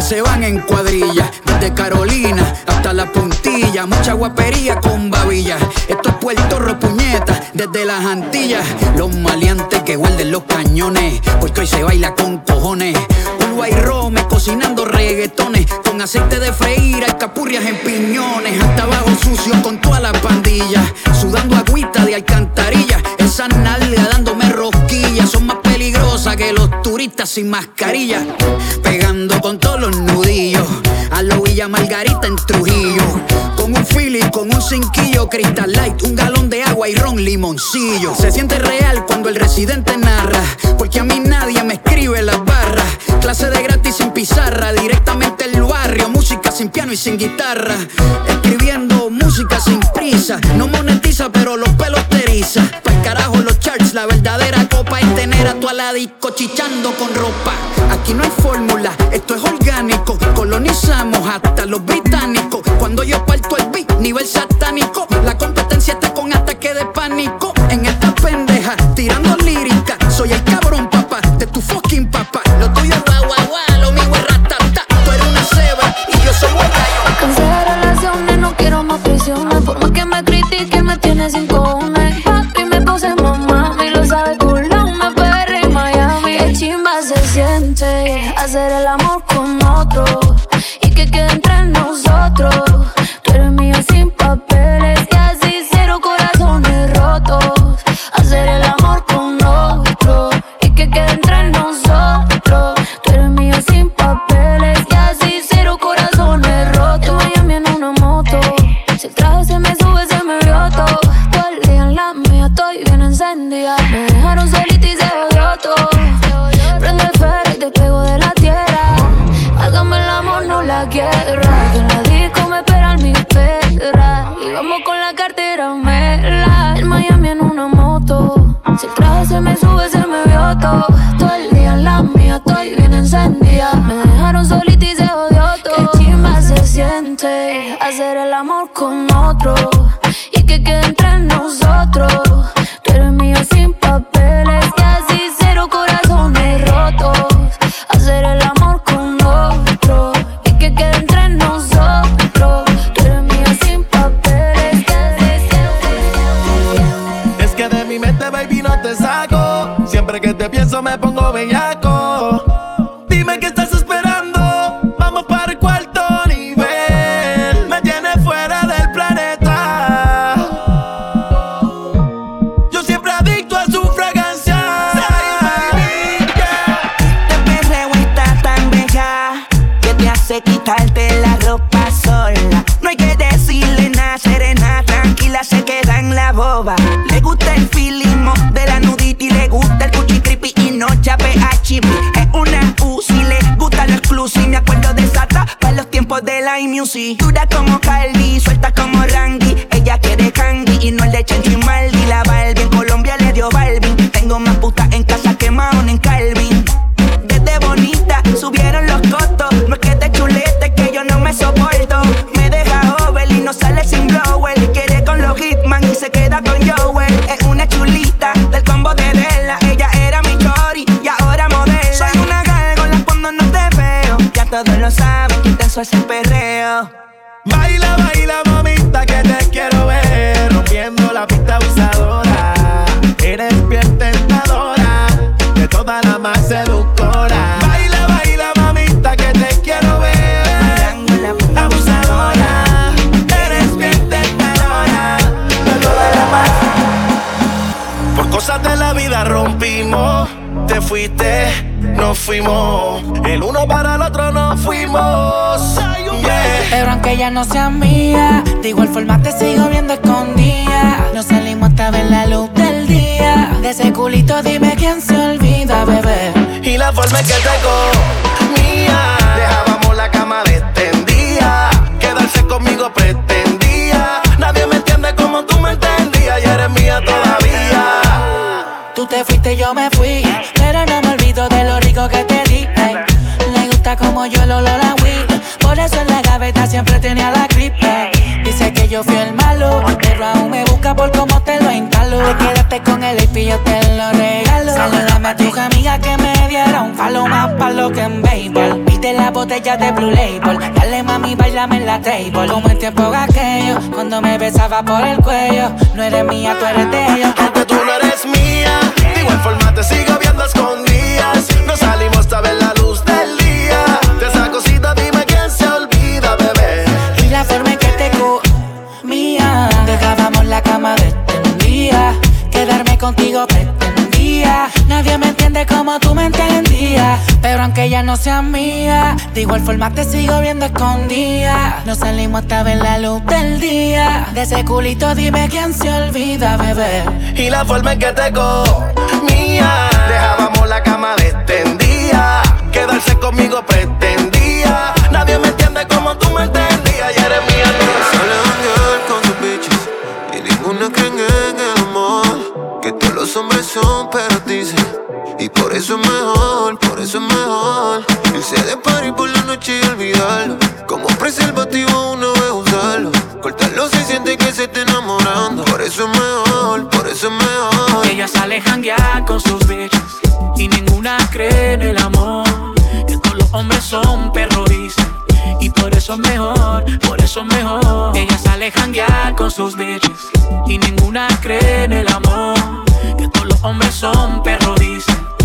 se 0.06 0.22
van 0.22 0.44
en 0.44 0.60
cuadrilla. 0.60 1.28
Desde 1.44 1.74
Carolina 1.74 2.54
hasta 2.66 2.92
la 2.92 3.10
puntilla. 3.10 3.86
Mucha 3.86 4.12
guapería 4.12 4.76
con 4.76 5.10
babilla. 5.10 5.58
Esto 5.88 6.10
es 6.10 6.14
Puerto 6.16 6.60
Ropuñeta, 6.60 7.42
desde 7.52 7.84
las 7.84 8.04
Antillas. 8.04 8.64
Los 8.96 9.12
maleantes 9.16 9.82
que 9.82 9.96
guarden 9.96 10.30
los 10.30 10.44
cañones. 10.44 11.20
Porque 11.40 11.62
hoy 11.62 11.66
se 11.66 11.82
baila 11.82 12.14
con 12.14 12.38
cojones. 12.38 12.96
Uruguay 13.40 13.72
Rome 13.72 14.22
cocinando 14.28 14.84
reggaetones. 14.84 15.66
Con 15.84 16.00
aceite 16.00 16.38
de 16.38 16.52
freír, 16.52 17.02
alcapurrias 17.04 17.64
en 17.64 17.76
piñones. 17.78 18.62
Hasta 18.62 18.84
abajo 18.84 19.10
sucio 19.20 19.60
con 19.62 19.80
toda 19.80 19.98
la 19.98 20.12
pandilla. 20.12 20.84
Sudando 21.20 21.56
agüita 21.56 22.04
de 22.04 22.14
alcantarilla. 22.14 23.02
Esa 23.18 23.48
nalga 23.48 24.08
dándome 24.12 24.45
que 26.36 26.52
los 26.52 26.82
turistas 26.82 27.30
sin 27.30 27.48
mascarilla. 27.48 28.22
Pegando 28.82 29.40
con 29.40 29.58
todos 29.58 29.80
los 29.80 29.96
nudillos. 29.96 30.66
A 31.10 31.22
lo 31.22 31.42
Villa 31.42 31.68
Margarita 31.68 32.26
en 32.26 32.36
Trujillo. 32.36 33.02
Con 33.56 33.74
un 33.74 33.86
Philly, 33.86 34.20
con 34.30 34.52
un 34.54 34.60
cinquillo, 34.60 35.28
Crystal 35.28 35.70
Light, 35.72 36.02
un 36.02 36.14
galón 36.14 36.50
de 36.50 36.62
agua 36.62 36.88
y 36.88 36.94
ron 36.94 37.16
limoncillo. 37.24 38.14
Se 38.14 38.30
siente 38.30 38.58
real 38.58 39.04
cuando 39.06 39.28
el 39.28 39.36
residente 39.36 39.96
narra. 39.96 40.42
Porque 40.78 41.00
a 41.00 41.04
mí 41.04 41.20
nadie 41.20 41.62
me 41.64 41.74
escribe 41.74 42.22
las 42.22 42.44
barras. 42.44 42.86
Clase 43.20 43.48
de 43.50 43.62
gratis 43.62 43.96
sin 43.96 44.10
pizarra, 44.10 44.72
directamente 44.72 45.46
el 45.46 45.62
barrio. 45.62 46.08
Música 46.10 46.52
sin 46.52 46.68
piano 46.68 46.92
y 46.92 46.96
sin 46.96 47.16
guitarra. 47.16 47.76
Escribiendo 48.28 49.10
música 49.10 49.58
sin 49.60 49.80
prisa. 49.94 50.38
No 50.56 50.68
monetiza, 50.68 51.30
pero 51.30 51.56
los 51.56 51.70
pelos 51.70 52.06
te. 52.08 52.26
Pa'l 52.82 53.02
carajo 53.02 53.38
los 53.38 53.58
charts, 53.60 53.85
la 53.96 54.04
verdadera 54.04 54.68
copa 54.68 55.00
es 55.00 55.14
tener 55.14 55.48
a 55.48 55.54
tu 55.54 55.70
aladico 55.70 56.28
chichando 56.28 56.92
con 56.96 57.14
ropa. 57.14 57.54
Aquí 57.90 58.12
no 58.12 58.24
hay 58.24 58.30
fórmula, 58.42 58.90
esto 59.10 59.34
es 59.36 59.42
orgánico. 59.42 60.18
Colonizamos 60.34 61.26
hasta 61.26 61.64
los 61.64 61.82
británicos. 61.82 62.60
Cuando 62.78 63.02
yo 63.04 63.24
parto 63.24 63.56
el 63.56 63.70
beat, 63.70 63.98
nivel 63.98 64.26
satánico. 64.26 65.06
La 65.24 65.38
competencia 65.38 65.94
está 65.94 66.12
con 66.12 66.30
ataque 66.30 66.74
de 66.74 66.84
pánico. 66.84 67.54
En 67.70 67.86
esta 67.86 68.14
pendeja, 68.16 68.76
tirando 68.94 69.34
lírica. 69.38 69.96
Soy 70.10 70.30
el 70.30 70.44
cabrón, 70.44 70.90
papá, 70.90 71.22
de 71.38 71.46
tu 71.46 71.62
fucking 71.62 72.10
papá. 72.10 72.42
Lo 72.60 72.70
tuyo 72.74 72.92
es 72.92 73.26
guau, 73.26 73.80
lo 73.80 73.92
mío 73.92 74.14
es 74.14 74.26
ratata. 74.26 74.84
Tú 75.06 75.10
eres 75.10 75.26
una 75.26 75.42
ceba 75.42 75.96
y 76.08 76.22
yo 76.22 76.34
soy 76.34 76.52
un 76.52 76.58
gallo. 76.58 77.64
Relaciones, 77.64 78.38
no 78.40 78.54
quiero 78.58 78.82
más 78.82 79.00
prisiones. 79.00 79.64
Por 79.64 79.80
más 79.80 79.90
que 79.90 80.04
me 80.04 80.22
critiquen, 80.22 80.84
me 80.84 80.98
tienes 80.98 81.32
sin 81.32 81.46
cojones. 81.46 81.95
Dejaron 114.36 114.50
solita 114.50 114.86
y 114.86 114.96
se 114.96 115.04
odió 115.04 115.56
todo. 115.62 115.88
Prende 116.78 117.04
el 117.04 117.18
ferro 117.18 117.50
y 117.54 117.58
te 117.58 117.70
pego 117.70 118.02
de 118.02 118.18
la 118.18 118.30
tierra. 118.32 118.96
Hágame 119.58 119.98
la 119.98 120.62
la 120.62 120.84
guerra. 120.86 121.72
Que 121.72 121.78
la 121.80 122.02
disco 122.02 122.48
me 122.48 122.58
esperan 122.58 123.02
mis 123.02 123.24
perras. 123.26 124.26
Y 124.44 124.52
vamos 124.52 124.80
con 124.84 125.00
la 125.00 125.14
cartera 125.14 125.74
mela. 125.74 126.74
En 126.76 126.86
Miami 126.88 127.28
en 127.30 127.40
una 127.40 127.68
moto. 127.68 128.60
Si 128.78 128.86
el 128.86 128.94
traje 128.94 129.26
se 129.26 129.40
me 129.40 129.56
sube, 129.56 129.88
se 129.88 129.98
me 130.06 130.24
vio 130.24 130.58
todo. 130.58 130.86
Todo 131.18 131.34
el 131.34 131.50
día 131.54 131.74
en 131.74 131.84
la 131.84 132.02
mía, 132.02 132.36
estoy 132.36 132.74
bien 132.74 132.92
encendida. 132.92 133.74
Me 133.74 133.94
dejaron 133.94 134.44
solita 134.44 134.84
y 134.84 134.96
se 134.96 135.06
jodió 135.06 135.44
todo. 135.64 135.90
Qué 135.92 135.98
chimba 135.98 136.42
se 136.42 136.66
siente 136.66 137.78
hacer 137.80 138.18
el 138.18 138.34
amor 138.34 138.70
con 138.74 139.10
otro. 139.14 139.54
Bellaco. 161.32 162.35
La 196.58 196.68
music. 196.68 197.18
Dura 197.18 197.46
como 197.46 197.78
Calvi, 197.80 198.40
suelta 198.40 198.72
como 198.72 199.02
Randy. 199.02 199.66
Ella 199.72 199.98
quiere 199.98 200.32
candy 200.32 200.78
y 200.80 200.90
no 200.90 201.04
le 201.04 201.20
echan 201.20 201.42
chimaldi. 201.42 202.06
La 202.06 202.22
Barbie 202.22 202.62
en 202.62 202.68
Colombia 202.70 203.16
le 203.18 203.32
dio 203.32 203.50
Balvin. 203.50 204.10
Tengo 204.10 204.38
más 204.38 204.56
putas 204.56 204.88
en 204.92 205.02
casa 205.02 205.34
que 205.36 205.50
Mahon 205.50 205.88
en 205.88 205.98
Calvin. 205.98 206.64
Desde 207.24 207.58
bonita 207.58 208.22
subieron 208.38 208.86
los 208.86 209.00
costos. 209.02 209.52
No 209.68 209.74
es 209.74 209.80
que 209.80 209.96
te 209.96 210.10
chulete, 210.12 210.72
que 210.74 210.92
yo 210.94 211.04
no 211.04 211.18
me 211.18 211.32
soporto. 211.32 212.00
Me 212.36 212.48
deja 212.48 212.96
over 213.08 213.30
y 213.30 213.40
no 213.40 213.52
sale 213.52 213.84
sin 213.84 214.06
blower. 214.06 214.56
Quiere 214.72 215.04
con 215.04 215.20
los 215.20 215.38
Hitman 215.38 215.84
y 215.84 215.94
se 215.94 216.10
queda 216.10 216.42
con 216.42 216.56
Joel. 216.66 217.14
Es 217.28 217.44
una 217.46 217.68
chulita 217.68 218.32
del 218.50 218.62
combo 218.64 218.94
de 218.94 219.04
Della. 219.12 219.58
Ella 219.70 219.90
era 220.06 220.22
mi 220.22 220.36
chori 220.38 220.86
y 221.02 221.08
ahora 221.08 221.48
modelo. 221.48 221.92
Soy 221.92 222.18
una 222.18 222.42
gárgola 222.42 223.02
cuando 223.04 223.32
no 223.32 223.44
te 223.50 223.76
veo. 223.76 224.16
Ya 224.32 224.46
todos 224.46 224.78
lo 224.78 224.90
saben 224.90 225.56
es 225.80 225.92
el 225.92 226.02
perreo. 226.04 226.25
Baila, 227.46 227.96
baila, 227.96 228.42
mamita, 228.46 229.06
que 229.06 229.22
te 229.22 229.50
quiero 229.50 229.86
ver. 229.86 230.52
Rompiendo 230.52 231.12
la 231.12 231.26
pista 231.26 231.56
abusadora. 231.56 232.54
Eres 233.22 233.68
bien 233.68 233.98
tentadora. 233.98 235.06
De 235.54 235.68
toda 235.68 236.00
la 236.02 236.18
más 236.18 236.46
seductora. 236.48 237.58
Baila, 237.60 238.06
baila, 238.08 238.52
mamita, 238.56 239.16
que 239.16 239.32
te 239.32 239.60
quiero 239.62 240.00
ver. 240.00 240.86
Abusadora. 241.56 242.92
Eres 243.44 243.76
bien 243.76 244.08
tentadora. 244.10 245.16
De 245.64 245.74
toda 245.80 246.10
la 246.16 246.26
más. 246.34 246.50
Por 248.16 248.28
cosas 248.30 248.62
de 248.62 248.76
la 248.76 248.92
vida 248.92 249.24
rompimos. 249.24 250.28
Te 250.66 250.80
fuiste, 250.80 251.46
nos 251.96 252.18
fuimos. 252.18 253.02
El 253.24 253.42
uno 253.42 253.66
para 253.68 253.94
el 253.94 254.02
otro 254.02 254.32
nos 254.32 254.60
fuimos. 254.60 255.25
Ella 257.16 257.30
no 257.30 257.44
sea 257.44 257.70
mía, 257.70 258.44
de 258.60 258.68
igual 258.68 258.88
forma 258.88 259.18
te 259.22 259.32
sigo 259.32 259.70
viendo 259.70 259.94
escondida. 259.94 261.12
No 261.14 261.22
salimos 261.22 261.70
hasta 261.70 261.90
ver 261.90 262.10
la 262.10 262.26
luz 262.26 262.52
del 262.52 262.86
día. 262.86 263.56
De 263.62 263.70
ese 263.70 263.90
culito 263.90 264.42
dime 264.42 264.74
quién 264.76 265.00
se 265.00 265.16
olvida, 265.16 265.86
bebé. 265.86 266.34
Y 266.62 266.76
la 266.76 266.92
forma 266.92 267.20
en 267.20 267.26
que 267.26 267.32
te 267.32 267.48
comía 267.64 269.16
Dejábamos 269.34 269.96
la 269.96 270.10
cama 270.10 270.42
extendida 270.44 271.70
Quedarse 271.98 272.44
conmigo 272.46 272.92
pretendía 272.92 274.20
Nadie 274.38 274.66
me 274.66 274.76
entiende 274.76 275.14
como 275.14 275.44
tú 275.44 275.58
me 275.60 275.70
entendías 275.70 276.40
Y 276.44 276.48
eres 276.48 276.70
mía 276.70 277.00
todavía 277.04 278.26
Tú 278.94 279.06
te 279.06 279.24
fuiste, 279.24 279.56
yo 279.56 279.72
me 279.74 279.88
fui. 279.90 280.22
Pero 280.54 280.84
no 280.84 281.00
me 281.02 281.14
olvido 281.14 281.48
de 281.48 281.64
lo 281.64 281.78
rico 281.80 282.08
que 282.08 282.24
te 282.24 282.42
di. 282.44 282.66
Le 283.54 283.66
gusta 283.68 283.96
como 283.96 284.26
yo 284.26 284.42
el 284.42 284.50
olor 284.50 284.80
a 284.80 284.94
weed. 285.02 285.26
Por 285.60 285.78
eso 285.78 286.00
en 286.00 286.08
la 286.08 286.15
gaveta 286.46 286.66
siempre 286.68 287.00
tenía 287.00 287.30
la 287.32 287.46
gripe. 287.48 288.10
Dice 288.44 288.72
que 288.72 288.86
yo 288.88 289.02
fui 289.02 289.16
el 289.16 289.34
malo, 289.34 289.82
pero 290.00 290.26
aún 290.26 290.50
me 290.50 290.64
busca 290.64 290.94
por 290.94 291.10
cómo 291.10 291.42
te 291.42 291.60
lo 291.60 291.72
instalo. 291.72 292.18
Te 292.18 292.36
quedaste 292.36 292.82
con 292.82 293.02
el 293.02 293.20
IP 293.20 293.36
y 293.38 293.46
yo 293.46 293.58
te 293.60 293.96
lo 293.96 294.12
regalo. 294.12 294.72
Saludame 294.72 295.28
a 295.28 295.36
tu 295.36 295.58
amiga 295.58 295.98
que 295.98 296.16
me 296.18 296.48
diera 296.48 296.82
un 296.82 296.96
palo 296.96 297.26
más 297.26 297.52
palo 297.54 297.90
que 297.90 298.02
en 298.02 298.22
béisbol. 298.22 298.84
Viste 298.84 299.12
la 299.12 299.32
botella 299.32 299.76
de 299.76 299.90
Blue 299.90 300.10
Label. 300.10 300.58
Dale 300.74 301.02
mami, 301.02 301.34
bailame 301.34 301.78
en 301.78 301.86
la 301.86 302.00
table. 302.00 302.46
Como 302.48 302.68
en 302.68 302.78
tiempo 302.78 303.12
aquello, 303.12 303.80
cuando 303.92 304.22
me 304.22 304.38
besaba 304.38 304.84
por 304.84 305.04
el 305.04 305.16
cuello. 305.16 305.72
No 305.96 306.02
eres 306.04 306.24
mía, 306.26 306.56
tú 306.60 306.64
eres 306.64 306.90
de 306.92 307.06
ellos. 307.06 307.34
Aunque 307.38 307.64
tú 307.64 307.74
no 307.74 307.92
eres 307.92 308.24
mía 308.24 308.80
De 309.14 309.20
igual 309.20 309.40
forma 309.40 309.74
te 309.74 309.82
sigo 309.82 310.18
viendo 310.20 310.42
a 310.42 310.46
escondidas 310.46 311.48
No 311.66 311.76
salimos 311.76 312.18
hasta 312.18 312.40
ver 312.40 312.54
la 312.54 312.75
Dejábamos 320.46 320.48
la 320.48 320.62
cama 320.62 320.94
extendida 320.94 322.14
Quedarme 322.50 322.96
contigo 322.98 323.46
pretendía. 323.46 324.68
Nadie 324.86 325.18
me 325.18 325.28
entiende 325.28 325.66
como 325.66 325.98
tú 325.98 326.14
me 326.14 326.26
entendías. 326.26 327.20
Pero 327.42 327.62
aunque 327.62 327.84
ella 327.84 328.02
no 328.02 328.16
sea 328.16 328.42
mía 328.42 329.16
De 329.34 329.42
igual 329.42 329.60
forma 329.60 329.90
te 329.90 330.04
sigo 330.04 330.40
viendo 330.40 330.66
escondida. 330.66 331.82
No 331.84 331.94
salimos 331.94 332.42
hasta 332.42 332.62
ver 332.62 332.78
la 332.78 332.98
luz 332.98 333.24
del 333.26 333.60
día. 333.60 334.28
De 334.34 334.42
ese 334.42 334.64
culito 334.64 335.14
dime 335.14 335.48
quién 335.50 335.74
se 335.74 335.90
olvida, 335.90 336.56
bebé. 336.56 337.04
Y 337.34 337.50
la 337.50 337.64
forma 337.64 337.94
en 337.94 337.98
que 337.98 338.12
te 338.12 338.32
comía. 338.32 339.88
Dejábamos 340.08 340.68
la 340.68 340.82
cama 340.82 341.14
extendida 341.18 342.42
Quedarse 342.72 343.16
conmigo 343.18 343.64
pretendía. 343.66 344.94
Nadie 345.10 345.38
me 345.38 345.48
entiende 345.48 345.86
como 345.88 346.16
tú 346.16 346.30
me 346.30 346.44
entendías 346.44 346.65
Que 352.82 352.92
todos 352.92 353.14
los 353.14 353.36
hombres 353.36 353.66
son 353.66 354.08
perdices 354.10 354.80
Y 355.38 355.48
por 355.48 355.72
eso 355.74 355.98
es 356.00 356.08
mejor, 356.08 356.78
por 356.78 357.00
eso 357.00 357.18
es 357.18 357.24
mejor. 357.24 358.04
Irse 358.34 358.62
de 358.62 358.76
party 358.76 359.12
por 359.12 359.28
la 359.28 359.42
noche 359.42 359.80
y 359.82 359.86
olvidarlo. 359.86 360.56
Como 360.86 361.06
preservativo 361.18 362.12
una 362.12 362.28
vez 362.28 362.50
usarlo. 362.52 363.10
Cortarlo 363.42 363.88
se 363.88 364.04
siente 364.04 364.36
que 364.36 364.52
se 364.52 364.64
está 364.64 364.82
enamorando. 364.82 365.64
Por 365.64 365.80
eso 365.82 366.04
es 366.04 366.20
mejor, 366.20 366.88
por 366.90 367.08
eso 367.08 367.28
es 367.28 367.32
mejor. 367.32 368.06
Ella 368.06 368.28
sale 368.28 368.60
janguear 368.60 369.24
con 369.24 369.40
sus 369.40 369.66
bitches 369.66 370.00
y 370.56 370.68
ninguna 370.68 371.16
cree 371.32 371.72
en 371.72 371.82
el 371.82 371.98
amor. 371.98 372.46
Que 373.08 373.18
todos 373.18 373.36
los 373.36 373.52
hombres 373.52 373.82
son 373.82 374.30
dicen. 374.32 374.55
Por 374.55 374.55
eso 376.06 376.14
es 376.14 376.20
mejor, 376.20 376.84
por 377.00 377.20
eso 377.20 377.40
es 377.40 377.46
mejor. 377.46 378.16
Ella 378.16 378.38
sale 378.38 378.70
janguear 378.70 379.34
con 379.34 379.50
sus 379.50 379.74
bitches 379.74 380.30
y 380.68 380.78
ninguna 380.78 381.26
cree 381.42 381.82
en 381.82 381.92
el 381.92 382.06
amor. 382.06 382.56
Que 383.18 383.26
todos 383.26 383.46
los 383.46 383.64
hombres 383.64 383.92
son 383.92 384.40
perros 384.44 384.78
dicen. 384.78 385.35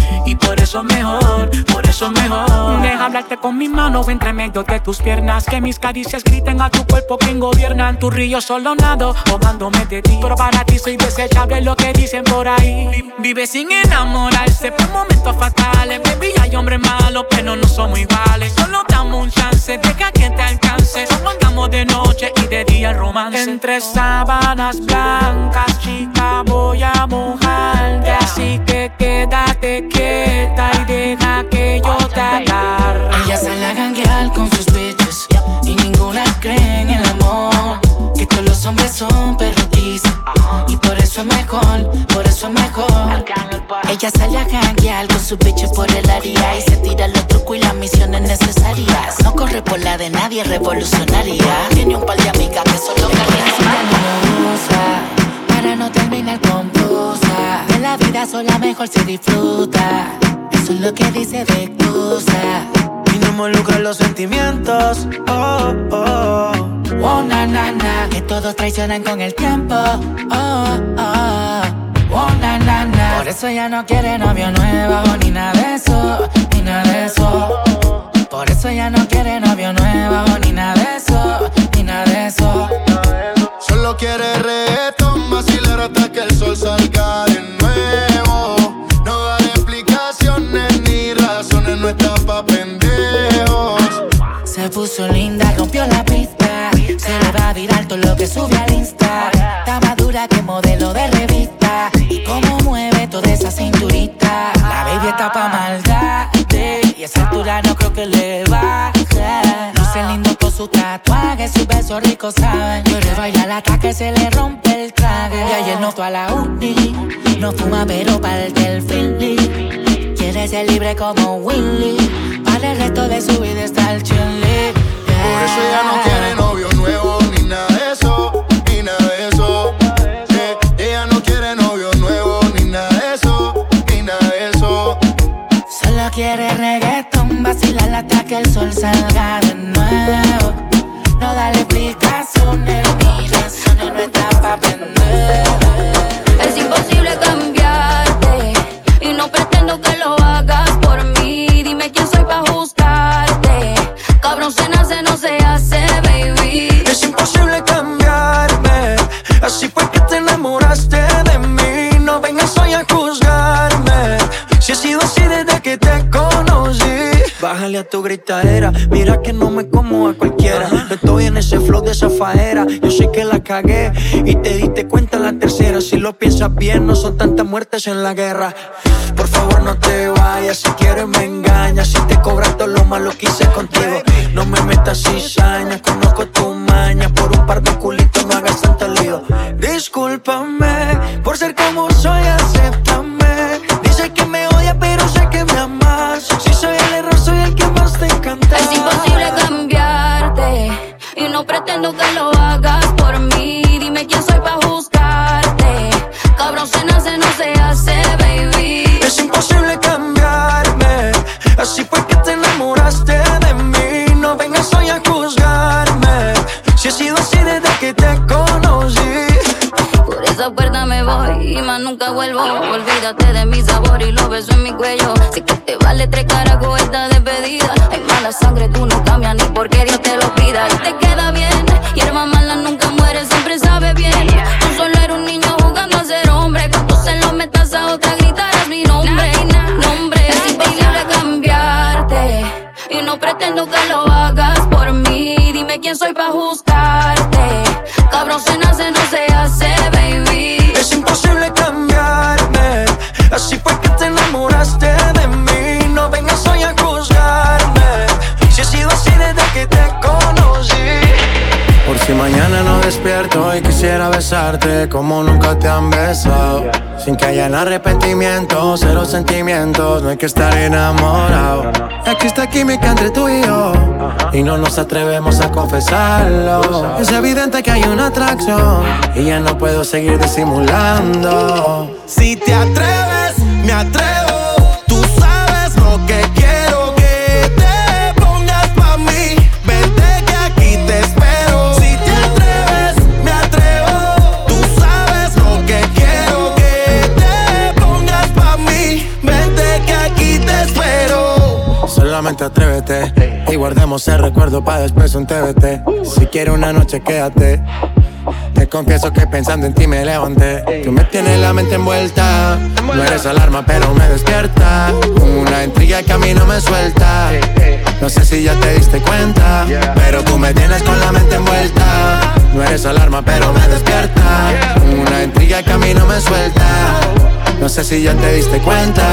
Por 0.45 0.59
eso 0.59 0.79
es 0.79 0.95
mejor, 0.95 1.49
por 1.71 1.85
eso 1.87 2.05
es 2.07 2.11
mejor. 2.21 2.81
Deja 2.81 3.05
hablarte 3.05 3.37
con 3.37 3.57
mis 3.57 3.69
manos 3.69 4.07
entre 4.09 4.33
medio 4.33 4.63
de 4.63 4.79
tus 4.79 4.97
piernas. 5.01 5.45
Que 5.45 5.61
mis 5.61 5.79
caricias 5.79 6.23
griten 6.23 6.61
a 6.61 6.69
tu 6.69 6.85
cuerpo 6.85 7.17
quien 7.17 7.39
gobierna. 7.39 7.89
En 7.89 7.99
tu 7.99 8.09
río 8.09 8.41
solo 8.41 8.75
nado, 8.75 9.15
ahogándome 9.29 9.85
de 9.85 10.01
ti. 10.01 10.17
Pero 10.21 10.35
para 10.35 10.63
ti 10.65 10.77
soy 10.79 10.97
desechable 10.97 11.61
lo 11.61 11.75
que 11.75 11.93
dicen 11.93 12.23
por 12.23 12.47
ahí. 12.47 12.87
Vi- 12.91 13.11
Vive 13.19 13.45
sin 13.47 13.71
enamorarse 13.71 14.71
por 14.71 14.89
momentos 14.89 15.35
fatales. 15.37 16.01
Baby, 16.03 16.33
hay 16.41 16.55
hombres 16.55 16.79
malos, 16.79 17.25
pero 17.29 17.55
no 17.55 17.67
somos 17.67 17.99
iguales. 17.99 18.53
Solo 18.53 18.83
damos 18.87 19.23
un 19.25 19.31
chance, 19.31 19.77
deja 19.77 20.11
que 20.11 20.29
te 20.29 20.41
alcance. 20.41 21.05
Solo 21.07 21.29
andamos 21.29 21.69
de 21.69 21.85
noche 21.85 22.33
y 22.43 22.47
de 22.47 22.65
día 22.65 22.93
romance. 22.93 23.43
Entre 23.43 23.79
sábanas 23.79 24.79
blancas, 24.85 25.79
chica, 25.79 26.41
voy 26.45 26.81
a 26.83 27.05
mojarte. 27.07 28.11
Así 28.11 28.59
que 28.65 28.91
quédate 28.97 29.87
teta 30.31 30.71
y 30.81 30.85
deja 30.91 31.43
que 31.49 31.81
yo 31.83 31.97
te 32.07 32.21
agarre. 32.21 33.09
Ella 33.25 33.37
sale 33.37 33.65
a 33.65 33.73
ganguear 33.73 34.31
con 34.33 34.49
sus 34.51 34.65
bitches 34.65 35.27
y 35.63 35.75
ninguna 35.75 36.23
cree 36.39 36.81
en 36.81 36.89
el 36.89 37.05
amor. 37.05 37.79
Que 38.17 38.25
todos 38.25 38.45
los 38.45 38.65
hombres 38.65 38.91
son 38.91 39.37
perrotis 39.37 40.03
y 40.67 40.75
por 40.77 40.97
eso 40.99 41.21
es 41.21 41.27
mejor, 41.27 41.77
por 42.13 42.25
eso 42.25 42.47
es 42.47 42.53
mejor. 42.53 43.25
Ella 43.89 44.09
sale 44.17 44.37
a 44.37 44.45
ganguear 44.45 45.07
con 45.07 45.19
sus 45.19 45.37
bitches 45.39 45.71
por 45.71 45.89
el 45.91 46.09
área 46.09 46.57
y 46.57 46.61
se 46.61 46.77
tira 46.77 47.07
los 47.07 47.27
trucos 47.27 47.57
y 47.57 47.59
las 47.59 47.75
misiones 47.75 48.21
necesarias. 48.21 49.15
No 49.23 49.33
corre 49.33 49.61
por 49.61 49.79
la 49.79 49.97
de 49.97 50.09
nadie, 50.09 50.43
revolucionaria. 50.43 51.55
Tiene 51.73 51.95
un 51.95 52.05
par 52.05 52.17
de 52.17 52.29
amigas 52.29 52.63
que 52.63 52.77
solo 52.77 53.09
cargan 53.09 53.51
para 55.61 55.75
no 55.75 55.91
terminar 55.91 56.39
confusa. 56.41 57.65
De 57.67 57.79
la 57.79 57.95
vida 57.97 58.25
sola 58.25 58.57
mejor 58.57 58.87
se 58.87 59.03
disfruta. 59.05 60.07
Eso 60.51 60.73
es 60.73 60.81
lo 60.81 60.93
que 60.93 61.11
dice 61.11 61.45
de 61.45 61.63
excusa. 61.63 62.65
Y 63.13 63.19
no 63.19 63.27
involucra 63.27 63.77
los 63.79 63.97
sentimientos. 63.97 65.07
Oh, 65.27 65.73
oh. 65.91 66.51
Oh, 67.03 67.23
na, 67.23 67.45
na, 67.47 67.71
na, 67.71 68.07
que 68.09 68.21
todos 68.21 68.55
traicionan 68.55 69.03
con 69.03 69.21
el 69.21 69.33
tiempo. 69.35 69.75
Oh, 69.75 70.79
oh, 70.97 71.61
oh, 72.11 72.29
na, 72.41 72.57
na, 72.59 72.85
na. 72.85 73.17
Por 73.17 73.27
eso 73.27 73.47
ella 73.47 73.69
no 73.69 73.85
quiere 73.85 74.17
novio 74.17 74.51
nuevo, 74.51 75.03
ni 75.21 75.31
nada 75.31 75.53
de 75.53 75.75
eso, 75.75 76.29
ni 76.53 76.61
nada 76.61 76.83
de 76.91 77.05
eso. 77.05 77.63
Por 78.29 78.49
eso 78.49 78.67
ella 78.69 78.89
no 78.89 79.07
quiere 79.07 79.39
novio 79.39 79.73
nuevo, 79.73 80.25
ni 80.43 80.51
nada 80.51 80.73
de 80.75 80.97
eso, 80.97 81.51
ni 81.75 81.83
nada 81.83 82.05
de 82.05 82.27
eso. 82.27 82.69
Solo 83.59 83.95
quiere 83.95 84.33
reggaetón, 84.39 85.00
hasta 85.81 86.11
que 86.11 86.19
el 86.19 86.37
sol 86.37 86.55
salga 86.55 87.25
de 87.25 87.41
nuevo. 87.59 88.87
No 89.03 89.25
dar 89.25 89.41
explicaciones 89.41 90.81
ni 90.81 91.13
razones, 91.13 91.77
no 91.79 91.89
está 91.89 92.13
pa' 92.25 92.45
pendejos. 92.45 93.81
Se 94.43 94.69
puso 94.69 95.07
linda, 95.07 95.53
rompió 95.57 95.85
la 95.87 96.03
pista. 96.05 96.69
Se 96.75 97.19
le 97.19 97.31
va 97.31 97.49
a 97.49 97.53
virar 97.53 97.87
todo 97.87 97.97
lo 97.97 98.15
que 98.15 98.27
sube 98.27 98.55
al 98.57 98.71
Insta. 98.71 99.31
Está 99.31 99.79
más 99.79 99.95
dura 99.97 100.27
que 100.27 100.41
modelo 100.41 100.93
de 100.93 101.07
revista. 101.07 101.89
Y 102.09 102.23
cómo 102.23 102.59
mueve 102.59 103.07
toda 103.07 103.31
esa 103.31 103.49
cinturita. 103.49 104.51
La 104.61 104.83
baby 104.83 105.07
está 105.07 105.31
pa' 105.31 105.47
maldad. 105.47 106.27
Y 106.97 107.03
esa 107.03 107.21
altura 107.21 107.61
no 107.63 107.75
creo 107.75 107.93
que 107.93 108.05
le 108.05 108.43
baje. 108.45 108.99
Luce 109.73 110.03
lindo 110.03 110.37
con 110.37 110.51
su 110.51 110.67
tatuaje. 110.67 111.47
Sus 111.47 111.65
besos 111.65 112.03
ricos 112.03 112.35
saben. 112.35 112.83
Pero 112.83 113.15
baila 113.17 113.43
el 113.45 113.51
ataque, 113.51 113.93
se 113.93 114.11
le 114.11 114.29
rompe 114.29 114.40
Fuma, 117.57 117.85
pero 117.85 118.19
parte 118.19 118.75
el 118.75 118.81
feeling. 118.81 120.15
Quiere 120.15 120.47
ser 120.47 120.69
libre 120.69 120.95
como 120.95 121.30
gritadera. 168.11 168.73
Mira 168.89 169.21
que 169.21 169.31
no 169.31 169.49
me 169.49 169.69
como 169.69 170.09
a 170.09 170.13
cualquiera. 170.13 170.67
No 170.67 170.95
estoy 170.95 171.25
en 171.27 171.37
ese 171.37 171.59
flow 171.61 171.81
de 171.81 171.91
esa 171.91 172.09
faera. 172.09 172.67
Yo 172.67 172.91
sé 172.91 173.09
que 173.09 173.23
la 173.23 173.41
cagué 173.41 173.93
y 174.25 174.35
te 174.35 174.57
diste 174.57 174.85
cuenta 174.85 175.17
la 175.17 175.31
tercera. 175.31 175.79
Si 175.79 175.95
lo 175.95 176.17
piensas 176.17 176.53
bien, 176.53 176.85
no 176.85 176.95
son 176.95 177.17
tantas 177.17 177.45
muertes 177.45 177.87
en 177.87 178.03
la 178.03 178.13
guerra. 178.13 178.53
Por 179.15 179.27
favor, 179.27 179.63
no 179.63 179.77
te 179.77 180.09
vayas. 180.09 180.57
Si 180.57 180.69
quieres, 180.71 181.07
me 181.07 181.23
engañas. 181.23 181.87
Si 181.87 182.01
te 182.01 182.19
cobras 182.19 182.57
todo 182.57 182.67
lo 182.67 182.83
malo 182.83 183.11
que 183.17 183.27
hice 183.27 183.45
contigo. 183.55 184.03
No 184.33 184.45
me 184.45 184.59
metas 184.61 185.03
cizaña. 185.03 185.81
Conozco 185.81 186.27
tu 186.27 186.53
maña. 186.53 187.07
Por 187.13 187.31
un 187.31 187.45
par 187.45 187.61
de 187.61 187.71
culitos 187.75 188.25
no 188.25 188.35
hagas 188.35 188.61
tanto 188.61 188.87
lío. 188.89 189.23
Discúlpame 189.57 190.80
vale 226.01 226.07
tres 226.07 226.25
carajos 226.25 226.81
esta 226.81 227.09
despedida. 227.09 227.73
Hay 227.91 227.99
mala 228.01 228.31
sangre, 228.31 228.67
tú 228.69 228.85
no 228.85 229.03
cambias 229.03 229.40
besarte 264.31 264.87
como 264.87 265.23
nunca 265.23 265.59
te 265.59 265.67
han 265.67 265.89
besado. 265.89 266.71
Sin 267.03 267.17
que 267.17 267.25
haya 267.25 267.47
arrepentimiento, 267.47 268.77
cero 268.77 269.03
sentimientos, 269.03 270.01
no 270.01 270.09
hay 270.09 270.15
que 270.15 270.27
estar 270.27 270.55
enamorado. 270.55 271.69
Existe 272.05 272.47
química 272.47 272.91
entre 272.91 273.09
tú 273.09 273.27
y 273.27 273.41
yo 273.41 273.73
y 274.31 274.41
no 274.41 274.57
nos 274.57 274.77
atrevemos 274.77 275.41
a 275.41 275.51
confesarlo. 275.51 276.97
Es 276.99 277.11
evidente 277.11 277.61
que 277.61 277.71
hay 277.71 277.83
una 277.83 278.07
atracción 278.07 278.83
y 279.15 279.25
ya 279.25 279.41
no 279.41 279.57
puedo 279.57 279.83
seguir 279.83 280.17
disimulando. 280.17 281.93
Si 282.05 282.37
te 282.37 282.53
atreves, 282.53 283.37
me 283.65 283.73
atrevo. 283.73 284.10
Atrévete 302.39 303.43
y 303.49 303.55
guardemos 303.55 304.07
el 304.07 304.19
recuerdo 304.19 304.63
para 304.63 304.81
después 304.81 305.13
un 305.15 305.27
TBT. 305.27 306.05
Si 306.05 306.27
quieres 306.27 306.53
una 306.53 306.71
noche, 306.71 307.01
quédate. 307.01 307.61
Te 308.53 308.67
confieso 308.67 309.11
que 309.11 309.27
pensando 309.27 309.65
en 309.67 309.73
ti 309.73 309.87
me 309.87 310.05
levanté. 310.05 310.63
Tú 310.83 310.91
me 310.91 311.03
tienes 311.05 311.39
la 311.39 311.53
mente 311.53 311.75
envuelta. 311.75 312.57
No 312.83 313.03
eres 313.03 313.25
alarma, 313.25 313.65
pero 313.65 313.93
me 313.93 314.07
despierta. 314.07 314.91
Una 315.21 315.63
intriga 315.63 316.01
que 316.03 316.13
a 316.13 316.17
mí 316.17 316.33
no 316.33 316.45
me 316.45 316.61
suelta. 316.61 317.31
No 317.99 318.09
sé 318.09 318.25
si 318.25 318.43
ya 318.43 318.53
te 318.55 318.75
diste 318.75 318.99
cuenta, 319.01 319.65
pero 319.95 320.23
tú 320.23 320.37
me 320.37 320.53
tienes 320.53 320.81
con 320.83 320.99
la 320.99 321.11
mente 321.11 321.35
envuelta. 321.35 322.33
No 322.53 322.63
eres 322.63 322.85
alarma, 322.85 323.21
pero 323.23 323.51
me 323.53 323.67
despierta. 323.67 324.21
Una 325.07 325.23
intriga 325.23 325.63
que 325.63 325.71
a 325.71 325.77
mí 325.77 325.93
no 325.93 326.05
me 326.05 326.19
suelta. 326.19 326.65
No 327.59 327.69
sé 327.69 327.83
si 327.83 328.03
ya 328.03 328.13
te 328.13 328.33
diste 328.33 328.59
cuenta. 328.59 329.03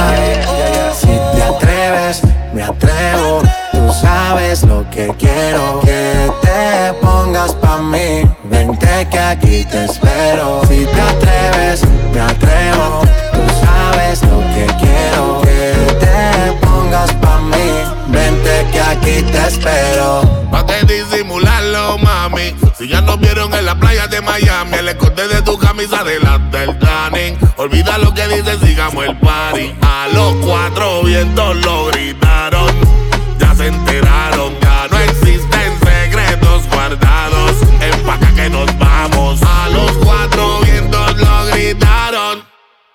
Si 0.98 1.06
te 1.06 1.42
atreves, 1.42 2.22
me 2.58 2.64
atrevo. 2.64 3.42
Tú 3.70 3.92
sabes 3.92 4.64
lo 4.64 4.84
que 4.90 5.14
quiero. 5.16 5.80
Que 5.80 6.28
te 6.42 6.92
pongas 7.00 7.54
pa' 7.54 7.78
mí. 7.78 8.22
Ven 8.50 8.68
Vente 8.68 9.08
que 9.10 9.18
aquí 9.18 9.64
te 9.64 9.84
espero. 9.84 10.62
Si 10.68 10.84
te 10.84 11.00
atreves, 11.00 11.82
me 12.12 12.20
atrevo. 12.20 13.02
Tú 13.32 13.42
sabes 13.64 14.22
lo 14.24 14.40
que 14.54 14.66
quiero. 14.82 15.40
Que 15.42 15.72
te 16.02 16.66
pongas 16.66 17.12
pa' 17.22 17.38
mí. 17.52 17.68
Vente 18.08 18.66
que 18.72 18.80
aquí 18.80 19.22
te 19.32 19.46
espero. 19.46 20.22
Pa' 20.50 20.66
que 20.66 20.84
disimularlo, 20.84 21.98
mami. 21.98 22.56
Si 22.76 22.88
ya 22.88 23.00
nos 23.02 23.20
vieron 23.20 23.54
en 23.54 23.66
la 23.66 23.76
playa 23.76 24.08
de 24.08 24.20
Miami, 24.20 24.78
el 24.78 24.88
escote 24.88 25.28
de 25.28 25.42
tu 25.42 25.56
camisa 25.58 26.02
delante 26.02 26.58
del 26.58 26.78
tanning. 26.80 27.47
Olvida 27.58 27.98
lo 27.98 28.14
que 28.14 28.28
dice, 28.28 28.56
sigamos 28.64 29.04
el 29.04 29.16
party. 29.16 29.74
A 29.82 30.06
los 30.14 30.36
cuatro 30.46 31.02
vientos 31.02 31.56
lo 31.56 31.86
gritaron. 31.86 32.70
Ya 33.40 33.52
se 33.52 33.66
enteraron, 33.66 34.54
ya 34.60 34.86
no 34.88 34.96
existen 35.00 35.72
secretos 35.80 36.68
guardados. 36.68 37.56
Empaca 37.80 38.32
que 38.32 38.48
nos 38.48 38.78
vamos. 38.78 39.40
A 39.42 39.68
los 39.70 39.90
cuatro 40.04 40.60
vientos 40.60 41.18
lo 41.18 41.46
gritaron. 41.46 42.44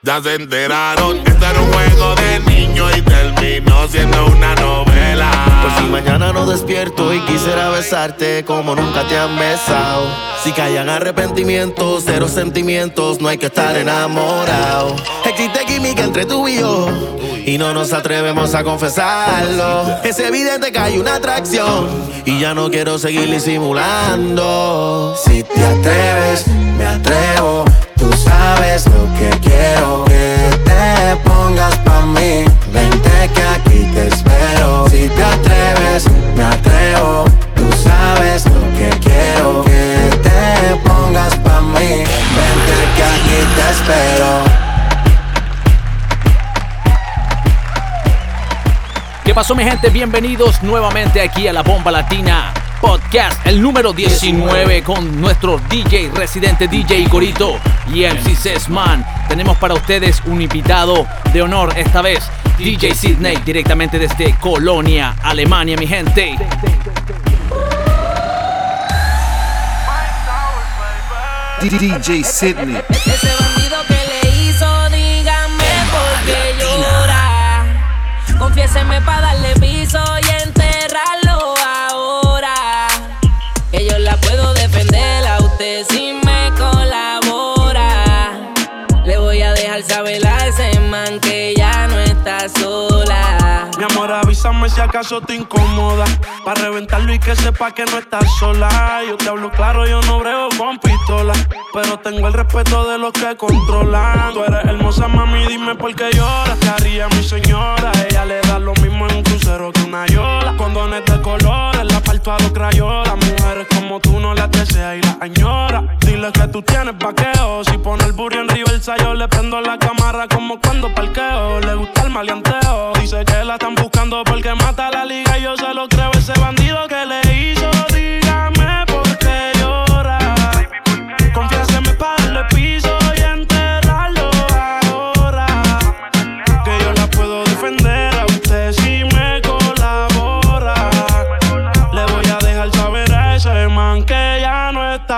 Ya 0.01 0.21
se 0.21 0.35
enteraron, 0.35 1.17
esto 1.27 1.45
era 1.45 1.59
un 1.59 1.73
juego 1.73 2.15
de 2.15 2.39
niño 2.39 2.89
y 2.95 3.01
terminó 3.01 3.85
siendo 3.89 4.27
una 4.27 4.55
novela. 4.55 5.52
Por 5.63 5.71
si 5.77 5.83
mañana 5.89 6.33
no 6.33 6.45
despierto 6.45 7.13
y 7.13 7.21
quisiera 7.21 7.69
besarte 7.69 8.43
como 8.43 8.75
nunca 8.75 9.07
te 9.07 9.17
han 9.17 9.39
besado. 9.39 10.07
Si 10.43 10.51
callan 10.51 10.89
arrepentimientos, 10.89 12.03
cero 12.05 12.27
sentimientos, 12.27 13.21
no 13.21 13.29
hay 13.29 13.37
que 13.37 13.45
estar 13.45 13.77
enamorado. 13.77 14.93
Existe 15.23 15.63
química 15.65 16.03
entre 16.03 16.25
tú 16.25 16.49
y 16.49 16.59
yo 16.59 16.89
y 17.45 17.57
no 17.57 17.73
nos 17.73 17.93
atrevemos 17.93 18.53
a 18.55 18.65
confesarlo. 18.65 19.99
Es 20.03 20.19
evidente 20.19 20.73
que 20.73 20.79
hay 20.79 20.97
una 20.97 21.15
atracción 21.15 21.87
y 22.25 22.41
ya 22.41 22.53
no 22.53 22.69
quiero 22.69 22.99
seguir 22.99 23.31
disimulando. 23.31 25.15
Si 25.15 25.43
te 25.43 25.63
atreves, 25.63 26.45
me 26.77 26.85
atrevo. 26.85 27.63
Tú 27.97 28.11
sabes 28.11 28.85
lo 28.87 29.07
que 29.17 29.29
quiero. 29.39 30.03
Que 30.03 30.35
te 30.65 31.15
pongas 31.23 31.77
pa' 31.77 32.05
mí. 32.05 32.43
Que 33.23 33.41
aquí 33.41 33.89
te 33.93 34.07
espero. 34.09 34.85
Si 34.89 35.07
te 35.07 35.23
atreves, 35.23 36.09
me 36.35 36.43
atrevo. 36.43 37.23
Tú 37.55 37.71
sabes 37.81 38.45
lo 38.45 38.59
que 38.77 38.89
quiero. 38.99 39.63
Que 39.63 40.09
te 40.21 40.75
pongas 40.83 41.33
pa' 41.37 41.61
mí. 41.61 42.03
Vente 42.03 42.77
que 42.97 43.03
aquí 43.03 43.39
te 43.55 43.71
espero. 43.71 44.43
¿Qué 49.23 49.33
pasó 49.33 49.55
mi 49.55 49.63
gente? 49.63 49.89
Bienvenidos 49.89 50.61
nuevamente 50.61 51.21
aquí 51.21 51.47
a 51.47 51.53
la 51.53 51.63
Bomba 51.63 51.91
Latina 51.91 52.53
Podcast, 52.83 53.47
el 53.47 53.61
número 53.61 53.93
19 53.93 54.83
con 54.83 55.21
nuestro 55.21 55.57
DJ 55.69 56.11
residente 56.13 56.67
DJ 56.67 57.07
Corito 57.07 57.57
y 57.87 58.03
MC 58.03 58.35
Sesman. 58.35 59.05
Tenemos 59.29 59.57
para 59.57 59.73
ustedes 59.73 60.21
un 60.25 60.41
invitado 60.41 61.07
de 61.31 61.41
honor 61.41 61.73
esta 61.77 62.01
vez, 62.01 62.29
DJ 62.57 62.93
Sidney, 62.93 63.37
directamente 63.45 63.97
desde 63.97 64.35
Colonia, 64.37 65.15
Alemania, 65.23 65.77
mi 65.77 65.87
gente. 65.87 66.35
DJ 71.61 72.21
Sidney. 72.25 72.81
Ese 72.89 73.31
bandido 73.39 73.77
que 73.87 73.93
le 73.93 74.29
hizo, 74.41 74.89
dígame 74.89 75.63
por 75.89 76.25
qué 76.25 76.55
llora. 76.59 77.65
Confiéseme 78.37 78.99
para 79.01 79.32
si 94.67 94.81
acaso 94.81 95.21
te 95.21 95.35
incomoda. 95.35 96.03
Para 96.43 96.61
reventarlo 96.61 97.13
y 97.13 97.19
que 97.19 97.33
sepa 97.35 97.71
que 97.71 97.85
no 97.85 97.97
estás 97.97 98.25
sola. 98.39 99.01
Yo 99.07 99.15
te 99.15 99.29
hablo 99.29 99.49
claro, 99.51 99.87
yo 99.87 100.01
no 100.01 100.19
brego 100.19 100.49
con 100.57 100.77
pistola. 100.79 101.33
Pero 101.73 101.97
tengo 101.99 102.27
el 102.27 102.33
respeto 102.33 102.89
de 102.89 102.97
los 102.97 103.13
que 103.13 103.37
controlan. 103.37 104.33
Tú 104.33 104.43
eres 104.43 104.65
hermosa, 104.65 105.07
mami, 105.07 105.45
dime 105.47 105.75
por 105.75 105.95
qué 105.95 106.11
lloras. 106.11 106.57
¿Qué 106.59 106.69
haría 106.69 107.07
mi 107.09 107.23
señora? 107.23 107.91
Ella 108.09 108.25
le 108.25 108.41
da 108.41 108.59
lo 108.59 108.73
mismo 108.75 109.07
en 109.07 109.15
un 109.17 109.23
crucero 109.23 109.71
que 109.71 109.81
una 109.81 110.05
yola. 110.07 110.55
Condones 110.57 111.05
de 111.05 111.21
colores, 111.21 111.85
la 111.85 111.99
parto 112.01 112.33
a 112.33 112.39
los 112.39 112.51
crayolas. 112.51 113.15
Mujeres 113.15 113.67
como 113.77 114.01
tú 114.01 114.19
no 114.19 114.33
las 114.33 114.51
desea 114.51 114.97
y 114.97 115.01
las 115.01 115.21
añora. 115.21 115.97
Que 116.31 116.47
tú 116.47 116.61
tienes 116.61 116.97
vaqueo. 116.97 117.65
Si 117.65 117.77
pone 117.79 118.05
el 118.05 118.13
burro 118.13 118.39
en 118.39 118.47
reversa, 118.47 118.95
yo 118.95 119.13
le 119.13 119.27
prendo 119.27 119.59
la 119.59 119.77
cámara 119.77 120.25
como 120.29 120.57
cuando 120.57 120.87
parqueo. 120.95 121.59
Le 121.59 121.75
gusta 121.75 122.03
el 122.03 122.11
maleanteo. 122.11 122.93
Dice 123.01 123.25
que 123.25 123.43
la 123.43 123.55
están 123.55 123.75
buscando 123.75 124.23
porque 124.23 124.55
mata 124.55 124.89
la 124.89 125.03
liga. 125.03 125.37
Y 125.37 125.41
yo 125.41 125.57
se 125.57 125.73
lo 125.73 125.89
creo, 125.89 126.11
ese 126.13 126.31
bandido 126.39 126.62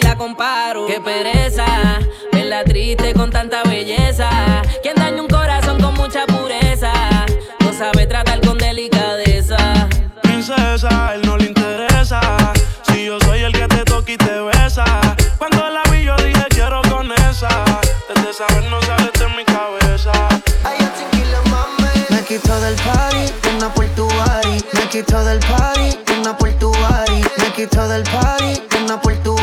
La 0.00 0.16
comparo. 0.16 0.86
Qué 0.86 1.00
pereza, 1.00 1.66
verla 2.32 2.64
triste 2.64 3.14
con 3.14 3.30
tanta 3.30 3.62
belleza. 3.64 4.62
Quien 4.82 4.94
daña 4.96 5.22
un 5.22 5.28
corazón 5.28 5.80
con 5.80 5.94
mucha 5.94 6.26
pureza, 6.26 6.92
no 7.60 7.72
sabe 7.72 8.06
tratar 8.06 8.40
con 8.40 8.58
delicadeza. 8.58 9.88
Princesa, 10.22 11.12
él 11.14 11.22
no 11.24 11.36
le 11.36 11.46
interesa. 11.46 12.20
Si 12.82 13.06
yo 13.06 13.18
soy 13.20 13.42
el 13.42 13.52
que 13.52 13.68
te 13.68 13.84
toca 13.84 14.12
y 14.12 14.16
te 14.16 14.40
besa. 14.40 14.84
Cuando 15.38 15.68
la 15.68 15.82
vi, 15.90 16.04
yo 16.04 16.16
dije 16.16 16.44
quiero 16.50 16.82
con 16.90 17.10
esa. 17.12 17.64
Desde 18.14 18.32
saber 18.32 18.64
no 18.70 18.80
sale 18.82 19.10
de 19.18 19.28
mi 19.36 19.44
cabeza. 19.44 20.12
Me 22.10 22.22
quito 22.22 22.60
del 22.60 22.74
party, 22.76 23.32
una 23.56 23.72
por 23.72 23.86
tu 23.94 24.06
body. 24.06 24.64
Me 24.72 24.88
quito 24.88 25.24
del 25.24 25.38
party, 25.40 25.98
una 26.18 26.36
por 26.36 26.52
tu 26.54 26.70
body. 26.72 27.22
Me 27.38 27.52
quito 27.54 27.88
del 27.88 28.02
party, 28.02 28.62
una 28.82 29.00
por 29.00 29.14
tu 29.22 29.35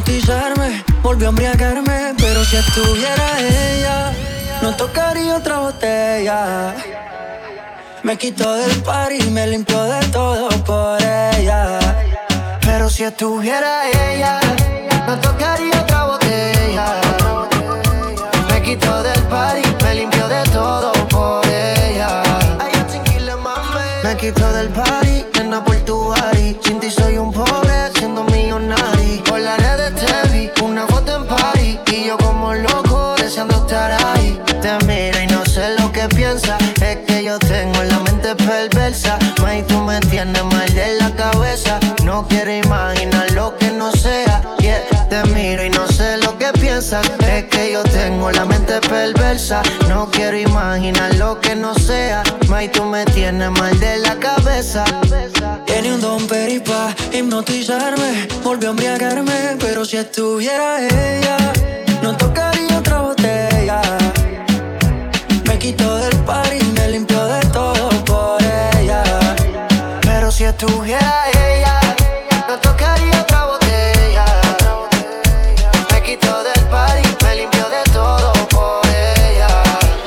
hipnotizarme. 0.00 0.84
Volvió 1.02 1.28
a 1.28 1.30
embriagarme, 1.30 2.14
pero 2.16 2.44
si 2.44 2.56
estuviera 2.56 3.40
ella, 3.40 4.12
no 4.62 4.74
tocaría 4.76 5.36
otra 5.36 5.58
botella. 5.58 6.74
Me 8.02 8.16
quito 8.16 8.54
del 8.54 8.82
par 8.82 9.12
y 9.12 9.20
me 9.30 9.46
limpio 9.46 9.82
de 9.84 10.00
todo 10.06 10.48
por 10.64 10.98
ella. 11.02 11.78
Pero 12.62 12.88
si 12.88 13.04
estuviera 13.04 13.88
ella, 13.88 14.40
no 15.06 15.18
tocaría 15.20 15.80
otra 15.80 16.04
botella. 16.04 16.86
Me 18.50 18.62
quito 18.62 19.02
del 19.02 19.22
party, 19.24 19.62
me 19.84 19.94
limpio 19.94 20.28
de 20.28 20.42
todo 20.50 20.92
por 21.08 21.46
ella. 21.46 22.22
Me 24.02 24.16
quito 24.16 24.52
del 24.52 24.68
party, 24.68 25.26
nena 25.34 25.64
por 25.64 25.76
tu 25.84 25.96
body. 25.96 26.58
Sin 26.64 26.80
ti 26.80 26.90
soy 26.90 27.18
un 27.18 27.32
pobre, 27.32 27.49
besa. 39.00 39.18
May, 39.42 39.62
tú 39.62 39.78
me 39.82 40.00
tienes 40.00 40.44
mal 40.44 40.74
de 40.74 40.94
la 40.98 41.10
cabeza. 41.14 41.78
No 42.04 42.26
quiero 42.28 42.52
imaginar 42.52 43.30
lo 43.32 43.56
que 43.56 43.70
no 43.70 43.92
sea. 43.92 44.42
Te 45.08 45.24
miro 45.34 45.64
y 45.64 45.70
no 45.70 45.86
sé 45.88 46.18
lo 46.18 46.38
que 46.38 46.52
piensas. 46.52 47.04
Es 47.26 47.44
que 47.44 47.72
yo 47.72 47.82
tengo 47.84 48.30
la 48.30 48.44
mente 48.44 48.80
perversa. 48.88 49.62
No 49.88 50.08
quiero 50.10 50.38
imaginar 50.38 51.14
lo 51.16 51.40
que 51.40 51.56
no 51.56 51.74
sea. 51.74 52.22
May, 52.48 52.68
tú 52.68 52.84
me 52.84 53.04
tienes 53.06 53.50
mal 53.50 53.78
de 53.80 53.98
la 53.98 54.14
cabeza. 54.16 54.84
Tiene 55.66 55.94
un 55.94 56.00
don 56.00 56.26
peripa, 56.26 56.94
hipnotizarme. 57.12 58.28
Volvió 58.44 58.68
a 58.68 58.70
embriagarme, 58.72 59.56
pero 59.58 59.84
si 59.84 59.96
estuviera 59.96 60.80
ella, 60.80 61.36
no 62.02 62.16
tocaría 62.16 62.78
otra 62.78 63.00
botella. 63.00 63.80
Me 65.46 65.58
quito 65.58 65.96
del 65.96 66.16
par 66.18 66.46
me 66.74 66.88
limpio 66.88 67.09
tuviera 70.60 71.24
ella, 71.30 71.80
no 72.46 72.58
tocaría 72.58 73.22
otra 73.22 73.46
botella. 73.46 74.26
Me 75.90 76.02
quitó 76.02 76.44
del 76.44 76.62
party, 76.66 77.08
me 77.24 77.36
limpió 77.36 77.66
de 77.70 77.82
todo 77.90 78.30
por 78.50 78.86
ella. 78.86 79.48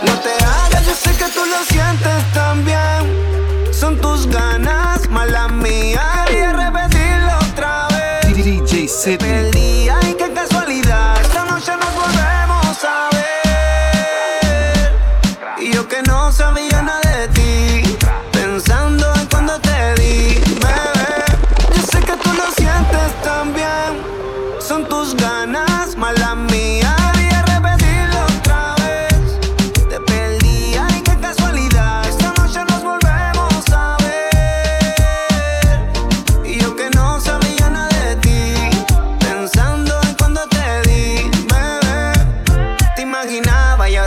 No 0.06 0.14
te 0.20 0.32
hagas, 0.46 0.86
yo 0.86 0.94
sé 0.94 1.12
que 1.18 1.26
tú 1.32 1.44
lo 1.44 1.64
sientes 1.64 2.34
también. 2.34 3.02
Son 3.72 4.00
tus 4.00 4.28
ganas, 4.28 5.10
mala 5.10 5.48
mía. 5.48 6.26
Y 6.32 6.38
a 6.38 6.54
repetirlo 6.54 7.34
otra 7.50 7.88
vez. 7.88 8.36
DJ 8.36 8.88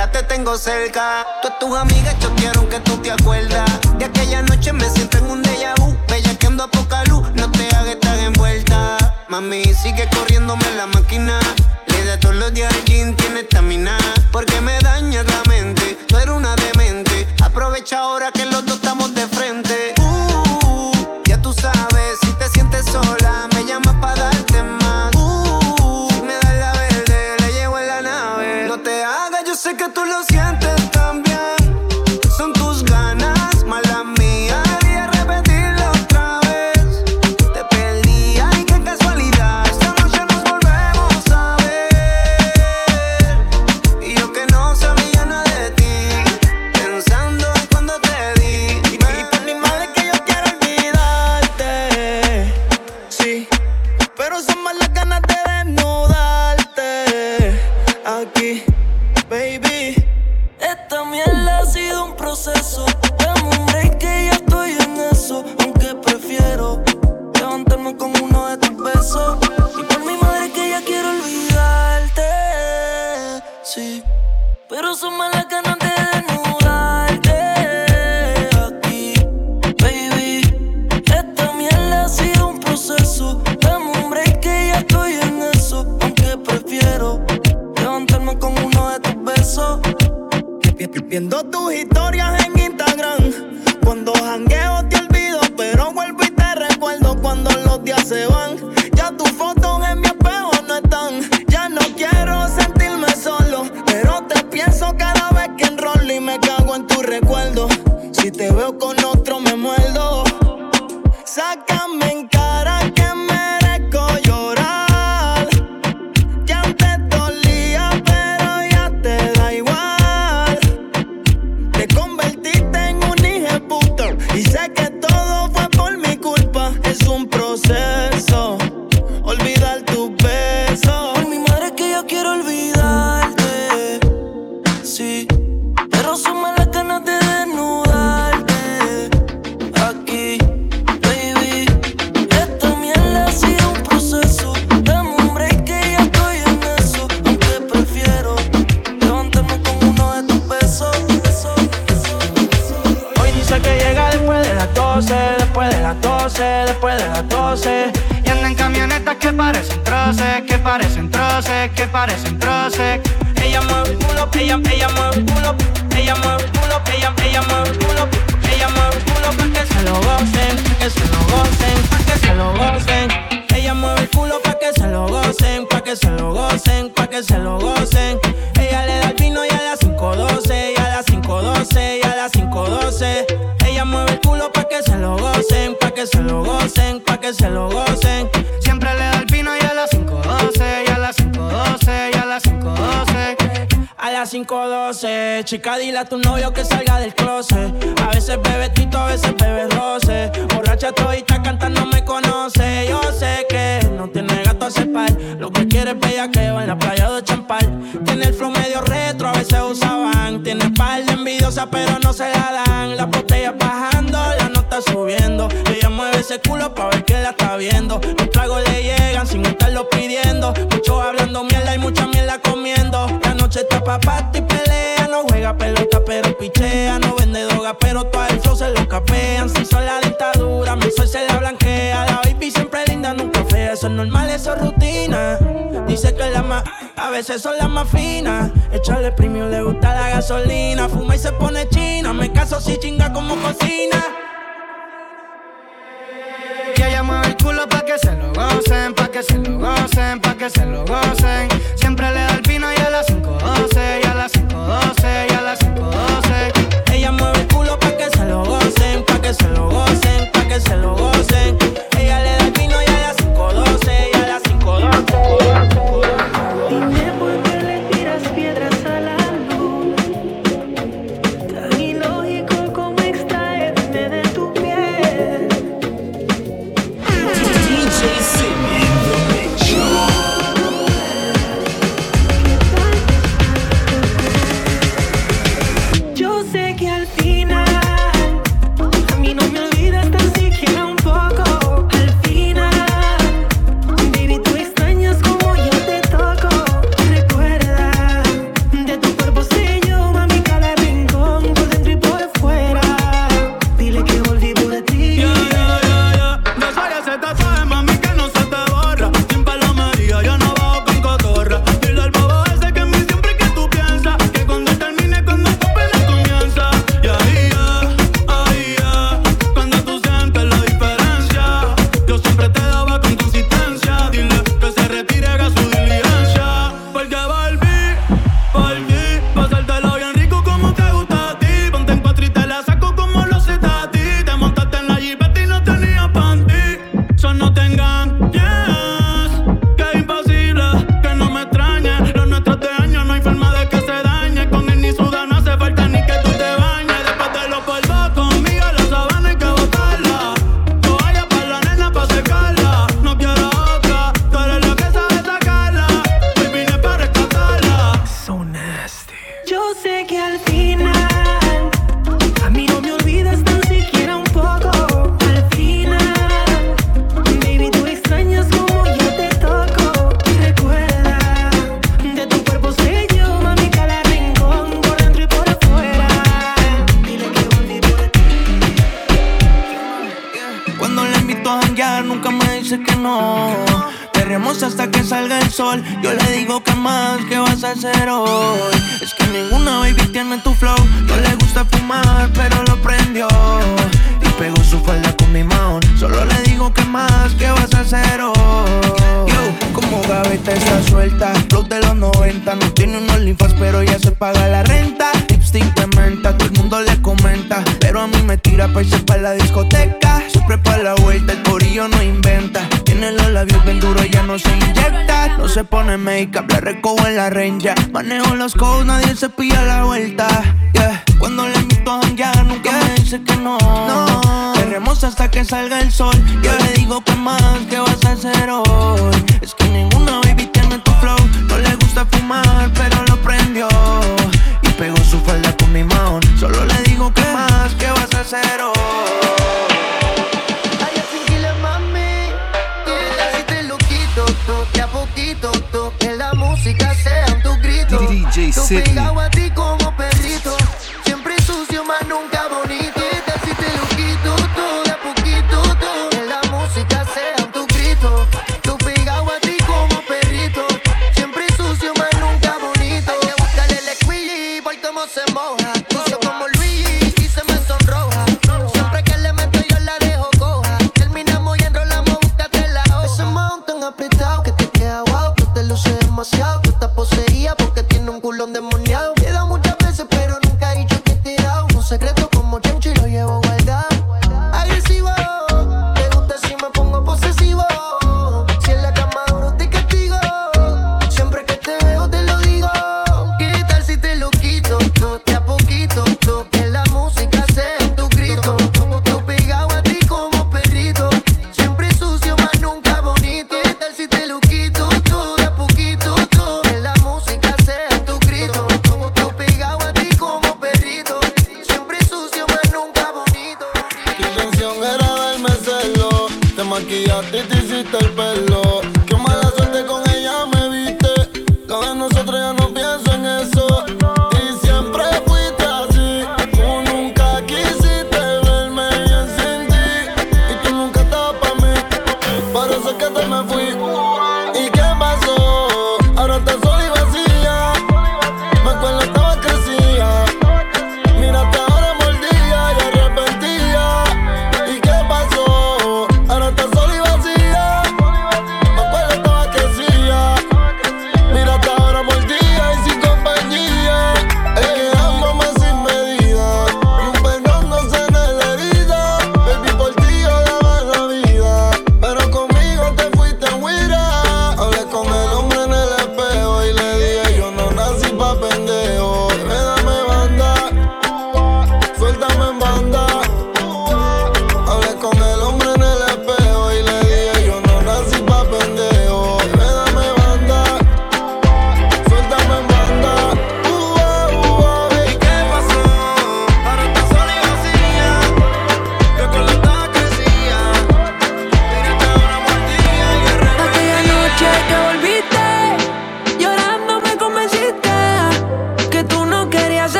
ahora 0.00 0.12
te 0.12 0.22
tengo 0.22 0.56
cerca. 0.56 1.26
Tú 1.42 1.48
tus 1.60 1.76
amigas 1.76 2.18
choquearon 2.20 2.66
que 2.68 2.80
tú 2.80 2.96
te 2.98 3.10
acuerdas. 3.10 3.68
De 3.98 4.06
aquella 4.06 4.42
noche 4.42 4.72
me 4.72 4.88
siento 4.88 5.18
en 5.18 5.30
un 5.30 5.42
déjà 5.42 5.74
vu. 5.78 5.96
Bella 6.08 6.34
que 6.38 6.46
ando 6.46 6.64
a 6.64 6.68
poca 6.68 7.04
luz, 7.04 7.28
no 7.34 7.50
te 7.52 7.66
hagas 7.76 8.00
tan 8.00 8.18
envuelta. 8.18 8.96
Mami, 9.28 9.62
sigue 9.74 10.08
corriéndome 10.16 10.64
la 10.76 10.86
máquina. 10.86 11.38
Le 11.86 12.04
da 12.04 12.18
todos 12.18 12.36
los 12.36 12.52
días 12.54 12.72
al 12.72 12.84
gym, 12.84 13.14
tiene 13.14 13.40
estamina. 13.40 13.98
Porque 14.32 14.60
me 14.60 14.78
dañas 14.80 15.26
la 15.26 15.42
mente, 15.50 15.98
tú 16.06 16.16
eres 16.16 16.34
una 16.34 16.56
demente. 16.56 17.28
Aprovecha 17.42 17.98
ahora 17.98 18.30
que 18.32 18.46
los 18.46 18.64
dos 18.64 18.76
estamos 18.76 19.14
de 19.14 19.26
frente. 19.26 19.89
tú 196.04 196.18
no 196.18 196.38
A 236.96 237.10
veces 237.10 237.42
son 237.42 237.56
las 237.58 237.68
más 237.68 237.88
finas. 237.88 238.50
Echarle 238.72 239.12
premio, 239.12 239.48
le 239.48 239.62
gusta 239.62 239.94
la 239.94 240.10
gasolina. 240.10 240.88
Fuma 240.88 241.14
y 241.16 241.18
se 241.18 241.32
pone 241.32 241.68
china. 241.68 242.12
Me 242.12 242.32
caso 242.32 242.60
si 242.60 242.78
chinga 242.78 243.12
como 243.12 243.36
cocina. 243.36 244.02
Que 246.74 246.88
ella 246.88 247.02
mueve 247.02 247.28
el 247.28 247.36
culo 247.36 247.68
pa' 247.68 247.84
que 247.84 247.98
se 247.98 248.16
lo 248.16 248.32
gocen, 248.32 248.94
pa' 248.94 249.08
que 249.08 249.22
se 249.22 249.38
lo 249.38 249.58
Yo 385.50 386.14
le 386.14 386.32
digo 386.32 386.62
que 386.62 386.72
más, 386.76 387.18
que 387.28 387.36
vas 387.36 387.64
a 387.64 387.72
hacer 387.72 388.08
hoy? 388.08 388.70
Es 389.02 389.12
que 389.14 389.26
ninguna 389.26 389.80
baby 389.80 390.06
tiene 390.12 390.38
tu 390.38 390.54
flow. 390.54 390.76
No 391.08 391.16
le 391.16 391.34
gusta 391.34 391.64
fumar, 391.64 392.30
pero 392.34 392.62
lo 392.62 392.80
prendió. 392.80 393.26
Y 394.22 394.28
pegó 394.38 394.62
su 394.62 394.78
falda 394.84 395.14
con 395.16 395.32
mi 395.32 395.42
mount 395.42 395.84
Solo 395.98 396.24
le 396.24 396.40
digo 396.42 396.72
que 396.72 396.84
más, 396.84 397.34
que 397.34 397.50
vas 397.50 397.74
a 397.74 397.80
hacer 397.80 398.20
hoy? 398.20 398.32
Yo, 399.26 399.72
como 399.72 400.00
gaveta 400.02 400.52
está 400.52 400.82
suelta. 400.84 401.32
Flow 401.48 401.64
de 401.64 401.80
los 401.80 401.96
90 401.96 402.54
No 402.54 402.72
tiene 402.72 402.98
unos 402.98 403.18
linfas, 403.18 403.52
pero 403.58 403.82
ya 403.82 403.98
se 403.98 404.12
paga 404.12 404.46
la 404.46 404.62
renta 404.62 405.10
Lipstick 405.52 405.74
de 405.74 405.86
menta, 406.00 406.36
todo 406.36 406.48
el 406.48 406.58
mundo 406.58 406.80
le 406.80 407.00
comenta. 407.02 407.64
Pero 407.80 408.00
a 408.00 408.06
mí 408.06 408.22
me 408.24 408.36
tira 408.36 408.68
pa' 408.72 408.82
irse 408.82 408.98
pa' 409.00 409.16
la 409.16 409.32
discoteca. 409.32 410.22
Siempre 410.28 410.58
pa' 410.58 410.78
la 410.78 410.94
vuelta, 410.94 411.32
el 411.32 411.42
corillo 411.42 411.88
no 411.88 412.00
inventa. 412.02 412.60
Tiene 412.84 413.12
los 413.12 413.30
labios 413.30 413.64
bien 413.64 413.80
duros, 413.80 414.08
ya 414.10 414.22
no 414.22 414.38
se 414.38 414.48
inyecta. 414.48 415.38
No 415.38 415.48
se 415.48 415.64
pone 415.64 415.96
make-up, 415.96 416.44
la 416.48 416.60
recojo 416.60 417.06
en 417.06 417.16
la 417.16 417.30
renja 417.30 417.74
Manejo 417.92 418.34
los 418.36 418.54
codes, 418.54 418.86
nadie 418.86 419.16
se 419.16 419.28
pilla 419.28 419.62
la 419.62 419.84
vuelta. 419.84 420.28
Yeah. 420.74 421.02
Cuando 421.18 421.48
le 421.48 421.58
invito 421.58 421.90
a 421.90 422.00
janguear, 422.02 422.44
nunca 422.44 422.70
me 422.72 422.94
dice 422.94 423.22
que 423.22 423.36
no. 423.36 423.58
No, 423.58 424.20
hasta 425.02 425.30
que 425.30 425.44
salga 425.44 425.80
el 425.80 425.90
sol. 425.90 426.14
Yo 426.42 426.52
le 426.58 426.72
digo 426.74 427.02
que 427.02 427.14
más, 427.14 427.42
que 427.68 427.78
vas 427.78 428.04
a 428.04 428.12
hacer 428.12 428.50
hoy? 428.50 429.10
Es 429.40 429.54
que 429.54 429.64
ninguna 429.68 430.20
baby 430.20 430.46
tiene 430.46 430.78
tu 430.78 430.92
flow. 431.00 431.18
No 431.48 431.58
le 431.58 431.74
gusta 431.76 432.06
fumar, 432.06 432.70
pero 432.74 433.02
lo 433.06 433.16
prendió 433.22 433.68
pegó 434.80 434.96
su 435.04 435.20
falda 435.20 435.54
con 435.58 435.70
mi 435.74 435.84
mount 435.84 436.24
Solo 436.38 436.64
le 436.64 436.82
digo 436.84 437.12
que 437.12 437.20
más, 437.20 437.74
que 437.74 437.86
vas 437.90 438.14
a 438.14 438.20
hacer 438.20 438.60
hoy? 438.62 438.72
Ay, 440.86 440.96
mami. 441.60 442.32
Dile 442.86 443.24
si 443.36 443.42
te 443.42 443.62
lo 443.64 443.76
quito, 443.76 444.24
tú, 444.46 444.54
que 444.72 444.80
a 444.80 444.86
poquito, 444.86 445.52
tú, 445.70 445.92
que 445.98 446.16
la 446.16 446.32
música 446.32 446.94
sea 446.94 447.26
tu 447.42 447.54
grito. 447.58 447.98
DJ 448.08 448.52
Tú 448.52 448.62
pegado 448.68 449.20
a 449.20 449.28
ti 449.28 449.49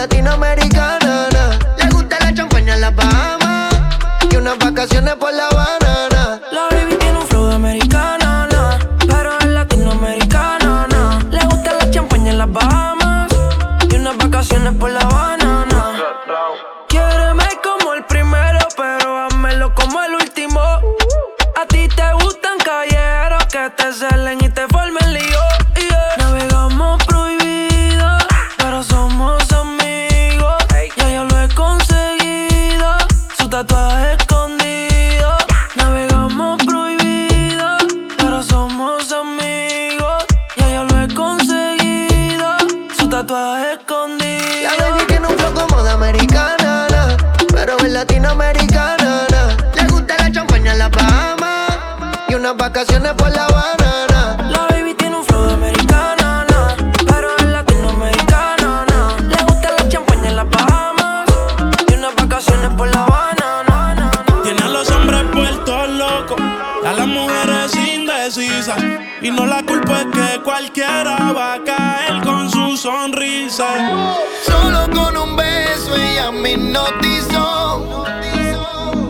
latinoamericana. 0.00 1.28
Le 1.76 1.90
gusta 1.90 2.16
la 2.20 2.32
champaña 2.32 2.74
en 2.74 2.80
las 2.80 2.94
Bahamas. 2.94 3.74
Y 4.30 4.36
unas 4.36 4.56
vacaciones 4.58 5.14
por 5.16 5.30
la 5.34 5.49
unas 52.40 52.56
vacaciones 52.56 53.12
por 53.12 53.30
La 53.32 53.44
Habana. 53.44 54.36
La 54.48 54.66
baby 54.70 54.94
tiene 54.94 55.14
un 55.16 55.24
flow 55.26 55.44
de 55.44 55.52
americana, 55.52 56.46
na, 56.48 56.74
pero 57.06 57.36
es 57.36 57.44
latinoamericana. 57.44 58.86
Na. 58.88 59.16
Le 59.28 59.36
gusta 59.44 59.70
la 59.76 59.88
champaña 59.90 60.30
en 60.30 60.36
las 60.36 60.48
Bahamas 60.48 61.28
y 61.86 61.94
unas 61.94 62.14
vacaciones 62.16 62.70
por 62.78 62.88
La 62.88 63.02
Habana. 63.02 63.62
Na, 63.68 63.94
na. 63.94 64.10
Tiene 64.42 64.62
a 64.62 64.68
los 64.68 64.90
hombres 64.90 65.22
puestos 65.34 65.88
locos, 65.90 66.40
a 66.40 66.92
las 66.94 67.06
mujeres 67.06 67.74
indecisas. 67.76 68.78
Y 69.20 69.30
no 69.30 69.44
la 69.44 69.62
culpa 69.62 70.00
es 70.00 70.06
que 70.06 70.40
cualquiera 70.40 71.32
va 71.32 71.54
a 71.54 71.62
caer 71.62 72.22
con 72.22 72.50
su 72.50 72.74
sonrisa. 72.74 73.68
Solo 74.46 74.88
con 74.90 75.14
un 75.14 75.36
beso 75.36 75.94
ella 75.94 76.30
me 76.32 76.52
hipnotizó. 76.52 78.06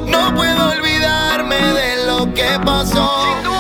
No 0.09 0.35
puedo 0.35 0.71
olvidarme 0.73 1.55
de 1.55 1.90
pasó? 2.59 3.60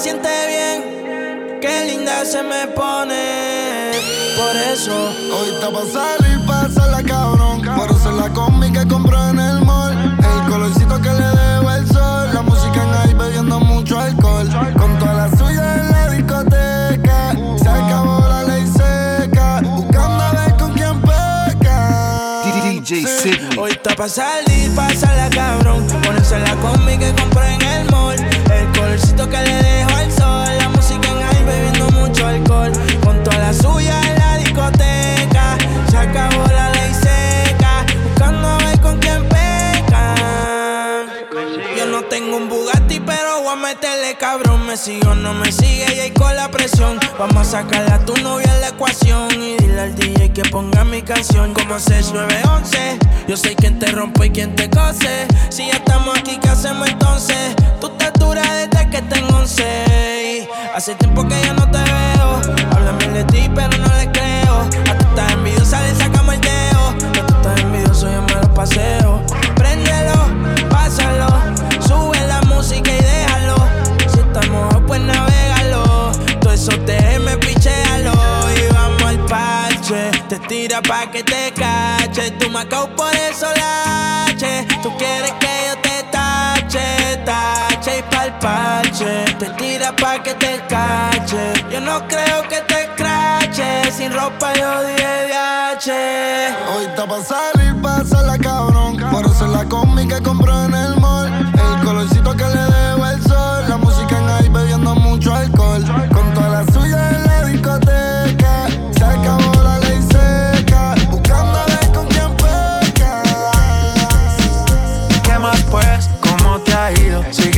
Siente 0.00 0.30
bien, 0.48 1.60
qué 1.60 1.84
linda 1.84 2.24
se 2.24 2.42
me 2.42 2.66
pone. 2.68 3.90
Por 4.34 4.56
eso 4.56 4.92
Hoy 5.30 5.50
está 5.50 5.70
pa' 5.70 5.84
salir, 5.92 6.46
pasarla 6.46 7.02
cabrón. 7.02 7.60
Por 7.76 7.90
hacer 7.90 8.14
la 8.14 8.30
combi 8.30 8.72
que 8.72 8.88
compró 8.88 9.28
en 9.28 9.38
el 9.38 9.60
mall. 9.60 9.92
El 9.92 10.50
colorcito 10.50 10.98
que 11.02 11.10
le 11.10 11.28
dejo 11.28 11.70
el 11.70 11.86
sol. 11.88 12.30
La 12.32 12.40
música 12.40 12.82
en 12.82 12.94
ahí 12.94 13.14
bebiendo 13.14 13.60
mucho 13.60 13.98
alcohol. 13.98 14.48
Con 14.78 14.98
toda 14.98 15.12
la 15.12 15.36
suya 15.36 15.74
en 15.74 15.90
la 15.90 16.08
discoteca. 16.08 17.36
Se 17.62 17.68
acabó 17.68 18.26
la 18.26 18.42
ley 18.44 18.66
seca. 18.66 19.60
Buscando 19.62 20.24
a 20.24 20.32
ver 20.32 20.56
con 20.56 20.72
quién 20.72 20.98
peca. 21.02 22.42
DJ. 22.64 23.04
Hoy 23.58 23.72
está 23.72 23.94
pa' 23.94 24.08
salir, 24.08 24.74
pasarla 24.74 25.28
cabrón. 25.28 25.86
Ponerse 26.02 26.38
la 26.38 26.56
combi 26.56 26.96
que 26.96 27.12
compré 27.14 27.54
en 27.54 27.62
el 27.62 27.90
mall. 27.90 28.19
El 29.00 29.16
colorcito 29.16 29.30
que 29.30 29.42
le 29.42 29.62
dejo 29.62 29.96
al 29.96 30.12
sol. 30.12 30.58
La 30.58 30.68
música 30.68 31.08
en 31.08 31.22
ahí 31.22 31.44
bebiendo 31.44 31.88
mucho 31.90 32.26
alcohol. 32.26 32.72
Con 33.02 33.22
toda 33.22 33.38
la 33.38 33.52
suya 33.54 34.00
en 34.02 34.18
la 34.18 34.36
discoteca. 34.36 35.56
Se 35.90 35.96
acabó 35.96 36.46
la 36.48 36.70
ley 36.70 36.92
seca. 36.94 37.86
Buscando 38.04 38.48
a 38.48 38.58
ver 38.58 38.80
con 38.80 38.98
quién 38.98 39.26
peca. 39.28 40.14
Yo 41.76 41.86
no 41.86 42.02
tengo 42.04 42.36
un 42.36 42.48
Bugatti, 42.48 43.00
pero 43.00 43.42
voy 43.42 43.52
a 43.52 43.56
meterle 43.56 44.16
cabrón. 44.18 44.49
Me 44.70 44.76
sigue 44.76 45.04
o 45.08 45.16
no 45.16 45.34
me 45.34 45.50
sigue 45.50 45.84
y 45.96 45.98
ahí 45.98 46.10
con 46.12 46.36
la 46.36 46.48
presión. 46.48 47.00
Vamos 47.18 47.38
a 47.38 47.62
sacarle 47.62 47.90
a 47.90 47.98
tu 47.98 48.14
novia 48.18 48.46
en 48.54 48.60
la 48.60 48.68
ecuación. 48.68 49.28
Y 49.32 49.56
dile 49.56 49.80
al 49.80 49.96
DJ 49.96 50.32
que 50.32 50.42
ponga 50.42 50.84
mi 50.84 51.02
canción 51.02 51.52
como 51.54 51.80
6911. 51.80 53.00
Yo 53.26 53.36
sé 53.36 53.56
quién 53.56 53.80
te 53.80 53.86
rompe 53.86 54.26
y 54.26 54.30
quién 54.30 54.54
te 54.54 54.70
cose. 54.70 55.26
Si 55.48 55.66
ya 55.66 55.72
estamos 55.72 56.16
aquí, 56.16 56.38
¿qué 56.40 56.50
hacemos 56.50 56.88
entonces? 56.88 57.56
Tú 57.80 57.88
te 57.98 58.12
duras 58.12 58.46
desde 58.48 58.88
que 58.90 59.02
tengo 59.02 59.38
11. 59.38 60.44
Y 60.44 60.48
Hace 60.72 60.94
tiempo 60.94 61.26
que 61.26 61.34
ya 61.42 61.52
no 61.52 61.68
te 61.68 61.78
veo. 61.78 62.40
Háblame 62.70 63.08
de 63.08 63.24
ti, 63.24 63.50
pero 63.52 63.76
no 63.76 63.92
le 63.96 64.12
creo. 64.12 64.60
A 64.88 64.96
tú 64.96 65.04
estás 65.08 65.32
envidiosa, 65.32 65.82
le 65.82 65.96
sacamos 65.96 66.36
el 66.36 66.40
dedo. 66.42 66.88
A 66.90 67.26
tú 67.26 67.34
estás 67.34 67.60
envidioso, 67.60 68.08
yo 68.08 68.22
me 68.22 68.34
lo 68.40 68.54
paseo. 68.54 69.20
Préndelo, 69.56 70.68
pásalo. 70.70 71.49
Tira 80.50 80.82
pa' 80.82 81.06
que 81.12 81.22
te 81.22 81.52
cache. 81.52 82.32
Tú 82.32 82.50
me 82.50 82.66
por 82.66 83.14
eso 83.30 83.46
lache. 83.62 84.66
Tú 84.82 84.90
quieres 84.98 85.32
que 85.42 85.52
yo 85.68 85.74
te 85.86 85.96
tache, 86.10 86.86
tache 87.24 87.98
y 88.00 88.02
pa'l 88.10 88.32
parche. 88.40 89.12
Te 89.38 89.46
tira 89.50 89.94
pa' 89.94 90.20
que 90.24 90.34
te 90.34 90.60
cache. 90.68 91.52
Yo 91.70 91.80
no 91.80 91.96
creo 92.08 92.38
que 92.48 92.60
te 92.72 92.80
crache. 92.96 93.92
Sin 93.96 94.12
ropa 94.12 94.52
yo 94.54 94.70
dije 94.88 95.26
viaje. 95.28 96.48
Hoy 96.74 96.84
está 96.86 97.06
pa' 97.06 97.22
salir, 97.22 97.80
pasarla 97.80 98.36
cabrón. 98.36 98.96
Por 99.12 99.24
hacer 99.26 99.48
la 99.50 99.64
combi 99.66 100.08
que 100.08 100.20
compró 100.20 100.64
en 100.64 100.74
el 100.74 100.96
mall. 100.96 101.59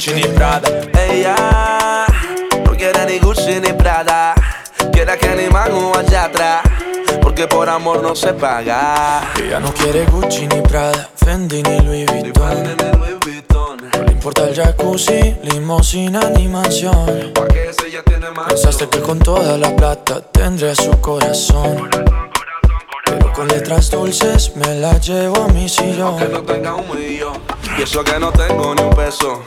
Gucci 0.00 0.14
ni 0.14 0.22
Gucci 0.22 0.28
ni 0.28 0.34
Prada. 0.34 0.68
Ella 0.98 2.06
no 2.64 2.72
quiere 2.74 3.04
ni 3.04 3.18
Gucci 3.18 3.60
ni 3.60 3.72
Prada, 3.74 4.34
quiere 4.92 5.18
que 5.18 5.36
ni 5.36 5.46
mango 5.50 5.94
allá 5.94 6.24
atrás, 6.24 6.62
porque 7.20 7.46
por 7.46 7.68
amor 7.68 8.02
no 8.02 8.16
se 8.16 8.32
paga. 8.32 9.30
Ella 9.36 9.60
no 9.60 9.74
quiere 9.74 10.06
Gucci 10.06 10.46
ni 10.46 10.62
Prada, 10.62 11.10
Fendi 11.16 11.62
ni 11.62 11.80
Louis 11.80 12.06
Vuitton. 12.06 12.78
No 13.92 14.02
le 14.06 14.12
importa 14.12 14.44
el 14.44 14.54
jacuzzi, 14.54 15.36
limosina 15.42 16.30
ni 16.30 16.48
mansión. 16.48 17.34
Pensaste 18.48 18.88
que 18.88 19.00
con 19.00 19.18
toda 19.18 19.58
la 19.58 19.76
plata 19.76 20.22
tendría 20.22 20.74
su 20.74 20.98
corazón. 21.02 21.90
Pero 23.04 23.32
con 23.34 23.48
letras 23.48 23.90
dulces 23.90 24.56
me 24.56 24.76
la 24.76 24.96
llevo 24.98 25.44
a 25.44 25.48
mi 25.48 25.68
sillón. 25.68 26.16
Que 26.16 26.28
no 26.28 26.40
tenga 26.40 26.74
un 26.74 26.88
millón, 26.88 27.38
y 27.76 27.82
eso 27.82 28.02
que 28.02 28.18
no 28.18 28.32
tengo 28.32 28.74
ni 28.74 28.82
un 28.82 28.94
peso, 28.94 29.42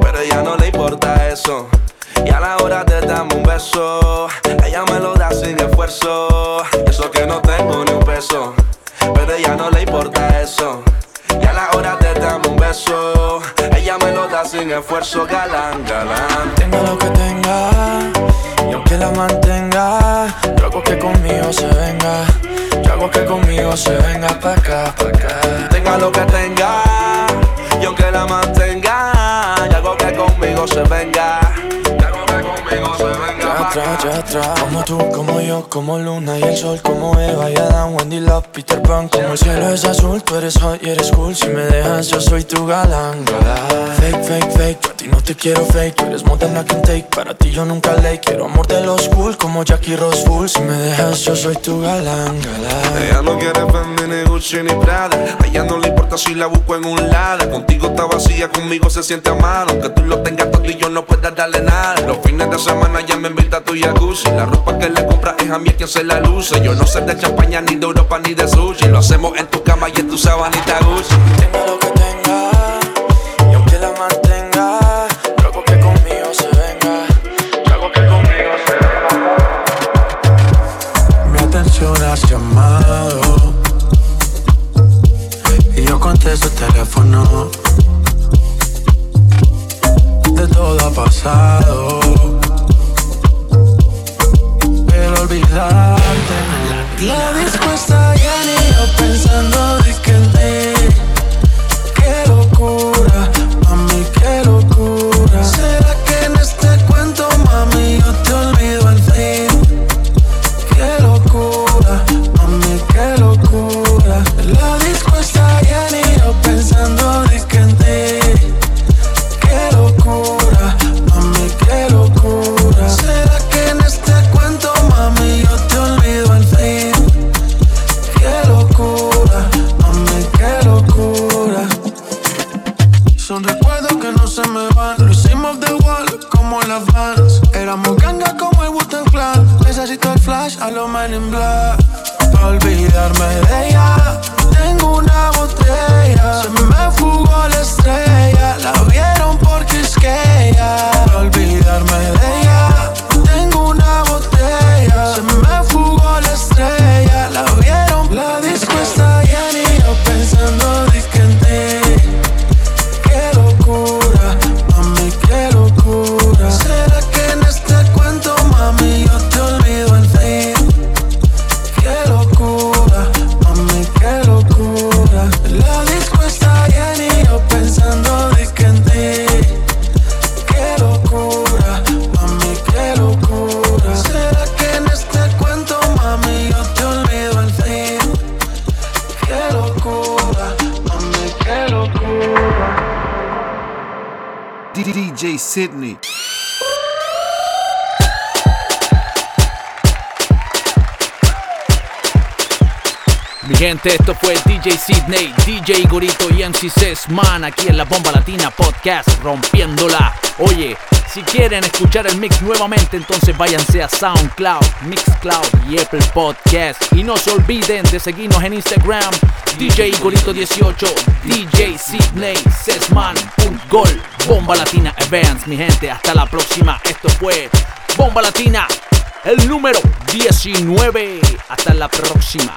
pero 0.00 0.20
ella 0.20 0.42
no 0.42 0.56
le 0.56 0.68
importa 0.68 1.28
eso. 1.28 1.68
Y 2.24 2.30
a 2.30 2.40
la 2.40 2.56
hora 2.58 2.82
de 2.84 3.00
darme 3.02 3.34
un 3.34 3.42
beso, 3.42 4.28
ella 4.64 4.84
me 4.84 4.98
lo 4.98 5.14
da 5.14 5.30
sin 5.30 5.58
esfuerzo. 5.60 6.62
Eso 6.86 7.10
que 7.10 7.26
no 7.26 7.40
tengo 7.40 7.84
ni 7.84 7.92
un 7.92 8.04
peso, 8.04 8.54
pero 9.14 9.34
ella 9.34 9.54
no 9.54 9.70
le 9.70 9.82
importa 9.82 10.40
eso. 10.40 10.82
Y 11.40 11.46
a 11.46 11.52
la 11.52 11.70
hora 11.76 11.96
de 11.96 12.14
darme 12.14 12.48
un 12.48 12.56
beso, 12.56 13.40
ella 13.76 13.98
me 13.98 14.12
lo 14.12 14.26
da 14.28 14.44
sin 14.44 14.70
esfuerzo, 14.70 15.26
galán, 15.26 15.84
galán. 15.84 16.54
Tenga 16.56 16.82
lo 16.82 16.98
que 16.98 17.06
tenga, 17.10 17.70
y 18.68 18.72
aunque 18.72 18.96
la 18.96 19.10
mantenga, 19.10 20.26
yo 20.58 20.66
hago 20.66 20.82
que 20.82 20.98
conmigo 20.98 21.52
se 21.52 21.66
venga. 21.66 22.24
Yo 22.82 22.92
hago 22.92 23.10
que 23.10 23.24
conmigo 23.24 23.76
se 23.76 23.94
venga 23.96 24.28
pa' 24.40 24.54
acá, 24.54 24.94
pa' 24.96 25.08
acá. 25.08 25.68
Tenga 25.70 25.98
lo 25.98 26.10
que 26.10 26.22
tenga, 26.22 26.82
y 27.80 27.84
aunque 27.84 28.10
la 28.10 28.26
mantenga, 28.26 29.12
se 30.66 30.82
venga. 30.82 31.65
Ya. 33.76 34.54
Como 34.60 34.84
tú, 34.84 34.98
como 35.12 35.40
yo, 35.40 35.68
como 35.68 35.98
Luna 35.98 36.38
y 36.38 36.42
el 36.42 36.56
sol, 36.56 36.80
como 36.82 37.18
Eva 37.18 37.50
y 37.50 37.56
Adán, 37.56 37.94
Wendy 37.94 38.20
Love, 38.20 38.46
Peter 38.48 38.80
Pan. 38.82 39.08
Como 39.08 39.32
el 39.32 39.38
cielo 39.38 39.68
es 39.70 39.84
azul, 39.84 40.22
tú 40.22 40.36
eres 40.36 40.58
hot 40.58 40.82
y 40.82 40.90
eres 40.90 41.10
cool. 41.12 41.34
Si 41.34 41.48
me 41.48 41.62
dejas, 41.62 42.08
yo 42.08 42.20
soy 42.20 42.44
tu 42.44 42.66
galán, 42.66 43.24
galán. 43.24 43.92
Fake, 43.96 44.24
fake, 44.24 44.50
fake, 44.52 44.80
yo 44.82 44.90
a 44.90 44.94
ti 44.94 45.08
no 45.08 45.22
te 45.22 45.34
quiero 45.34 45.64
fake. 45.66 45.94
Tú 45.96 46.06
eres 46.06 46.24
more 46.24 46.38
than 46.38 46.56
I 46.56 46.64
can 46.64 46.82
take. 46.82 47.06
Para 47.14 47.34
ti 47.34 47.50
yo 47.50 47.64
nunca 47.64 47.92
late. 47.94 48.20
Quiero 48.20 48.46
amor 48.46 48.66
de 48.66 48.80
los 48.80 49.08
cool, 49.10 49.36
como 49.36 49.62
Jackie 49.62 49.96
Rose 49.96 50.24
Full. 50.24 50.48
Si 50.48 50.60
me 50.60 50.72
dejas, 50.72 51.20
yo 51.20 51.36
soy 51.36 51.56
tu 51.56 51.80
galán, 51.82 52.40
galán. 52.40 53.02
Ella 53.02 53.22
no 53.22 53.38
quiere 53.38 53.60
Fendi 53.70 54.06
ni 54.08 54.22
Gucci 54.24 54.62
ni 54.62 54.72
Prada 54.74 55.36
A 55.38 55.46
ella 55.46 55.64
no 55.64 55.78
le 55.78 55.88
importa 55.88 56.16
si 56.16 56.34
la 56.34 56.46
busco 56.46 56.76
en 56.76 56.84
un 56.84 57.10
lado 57.10 57.50
Contigo 57.50 57.88
está 57.88 58.06
vacía, 58.06 58.48
conmigo 58.48 58.88
se 58.90 59.02
siente 59.02 59.30
a 59.30 59.34
mano 59.34 59.72
Aunque 59.72 59.90
tú 59.90 60.02
lo 60.04 60.20
tengas 60.22 60.50
todo 60.50 60.64
y 60.64 60.76
yo 60.76 60.88
no 60.88 61.04
pueda 61.04 61.30
darle 61.30 61.60
nada 61.60 62.00
Los 62.06 62.18
fines 62.18 62.50
de 62.50 62.58
semana 62.58 63.00
ya 63.00 63.16
me 63.16 63.28
invita 63.28 63.62
tu 63.66 63.74
jacuzzi 63.74 64.30
La 64.30 64.46
ropa 64.46 64.78
que 64.78 64.88
le 64.88 65.04
compra 65.04 65.34
es 65.38 65.50
a 65.50 65.58
mí 65.58 65.70
quien 65.70 65.88
se 65.88 66.04
la 66.04 66.20
luce 66.20 66.62
Yo 66.62 66.74
no 66.74 66.86
sé 66.86 67.00
de 67.02 67.18
champaña, 67.18 67.60
ni 67.60 67.74
de 67.74 67.84
Europa, 67.84 68.18
ni 68.18 68.32
de 68.32 68.48
sushi 68.48 68.86
Lo 68.88 68.98
hacemos 68.98 69.36
en 69.36 69.46
tu 69.48 69.62
cama 69.62 69.88
y 69.94 70.00
en 70.00 70.08
tu 70.08 70.16
sabanita 70.16 70.78
Gucci 70.80 71.14
Tenga 71.38 71.66
lo 71.66 71.78
que 71.78 71.88
tenga, 71.88 72.50
y 73.50 73.54
aunque 73.54 73.78
la 73.78 73.92
mantenga, 73.92 74.78
yo 75.42 75.64
que 75.64 75.80
conmigo 75.80 76.32
se 76.32 76.48
venga. 76.48 77.06
Yo 77.68 77.92
que 77.92 78.06
conmigo 78.06 78.52
se 78.66 78.74
venga. 78.84 79.24
Mi 81.32 81.38
atención 81.38 81.96
has 82.02 82.22
llamado, 82.30 83.54
y 85.76 85.82
yo 85.82 85.98
contesto 86.00 86.46
el 86.48 86.54
teléfono. 86.54 87.50
De 90.32 90.46
todo 90.48 90.86
ha 90.86 90.90
pasado, 90.90 92.00
pero 95.06 95.22
olvidarte. 95.22 96.36
La 97.02 97.32
disco 97.34 97.72
está 97.72 98.14
llena 98.14 98.54
y 98.60 98.74
yo 98.74 98.96
pensando 98.96 99.65
Sesman 207.06 207.44
aquí 207.44 207.68
en 207.68 207.76
la 207.76 207.84
Bomba 207.84 208.10
Latina 208.10 208.50
Podcast, 208.50 209.08
rompiéndola. 209.22 210.14
Oye, 210.38 210.76
si 211.12 211.22
quieren 211.22 211.62
escuchar 211.62 212.06
el 212.06 212.16
mix 212.18 212.42
nuevamente, 212.42 212.96
entonces 212.96 213.36
váyanse 213.36 213.82
a 213.82 213.88
SoundCloud, 213.88 214.64
Mixcloud 214.82 215.70
y 215.70 215.78
Apple 215.78 216.04
Podcast. 216.12 216.82
Y 216.92 217.04
no 217.04 217.16
se 217.16 217.30
olviden 217.30 217.84
de 217.84 218.00
seguirnos 218.00 218.42
en 218.42 218.54
Instagram, 218.54 219.12
DJ 219.58 219.92
Gorito18, 219.94 220.88
DJ 221.24 221.78
Sidney, 221.78 222.36
Sesman, 222.62 223.14
Gol, 223.70 224.02
Bomba 224.26 224.56
Latina 224.56 224.92
Events. 224.98 225.46
Mi 225.46 225.56
gente, 225.56 225.90
hasta 225.90 226.14
la 226.14 226.26
próxima. 226.26 226.80
Esto 226.84 227.08
fue 227.08 227.48
Bomba 227.96 228.22
Latina, 228.22 228.66
el 229.24 229.48
número 229.48 229.78
19. 230.12 231.20
Hasta 231.48 231.74
la 231.74 231.88
próxima. 231.88 232.56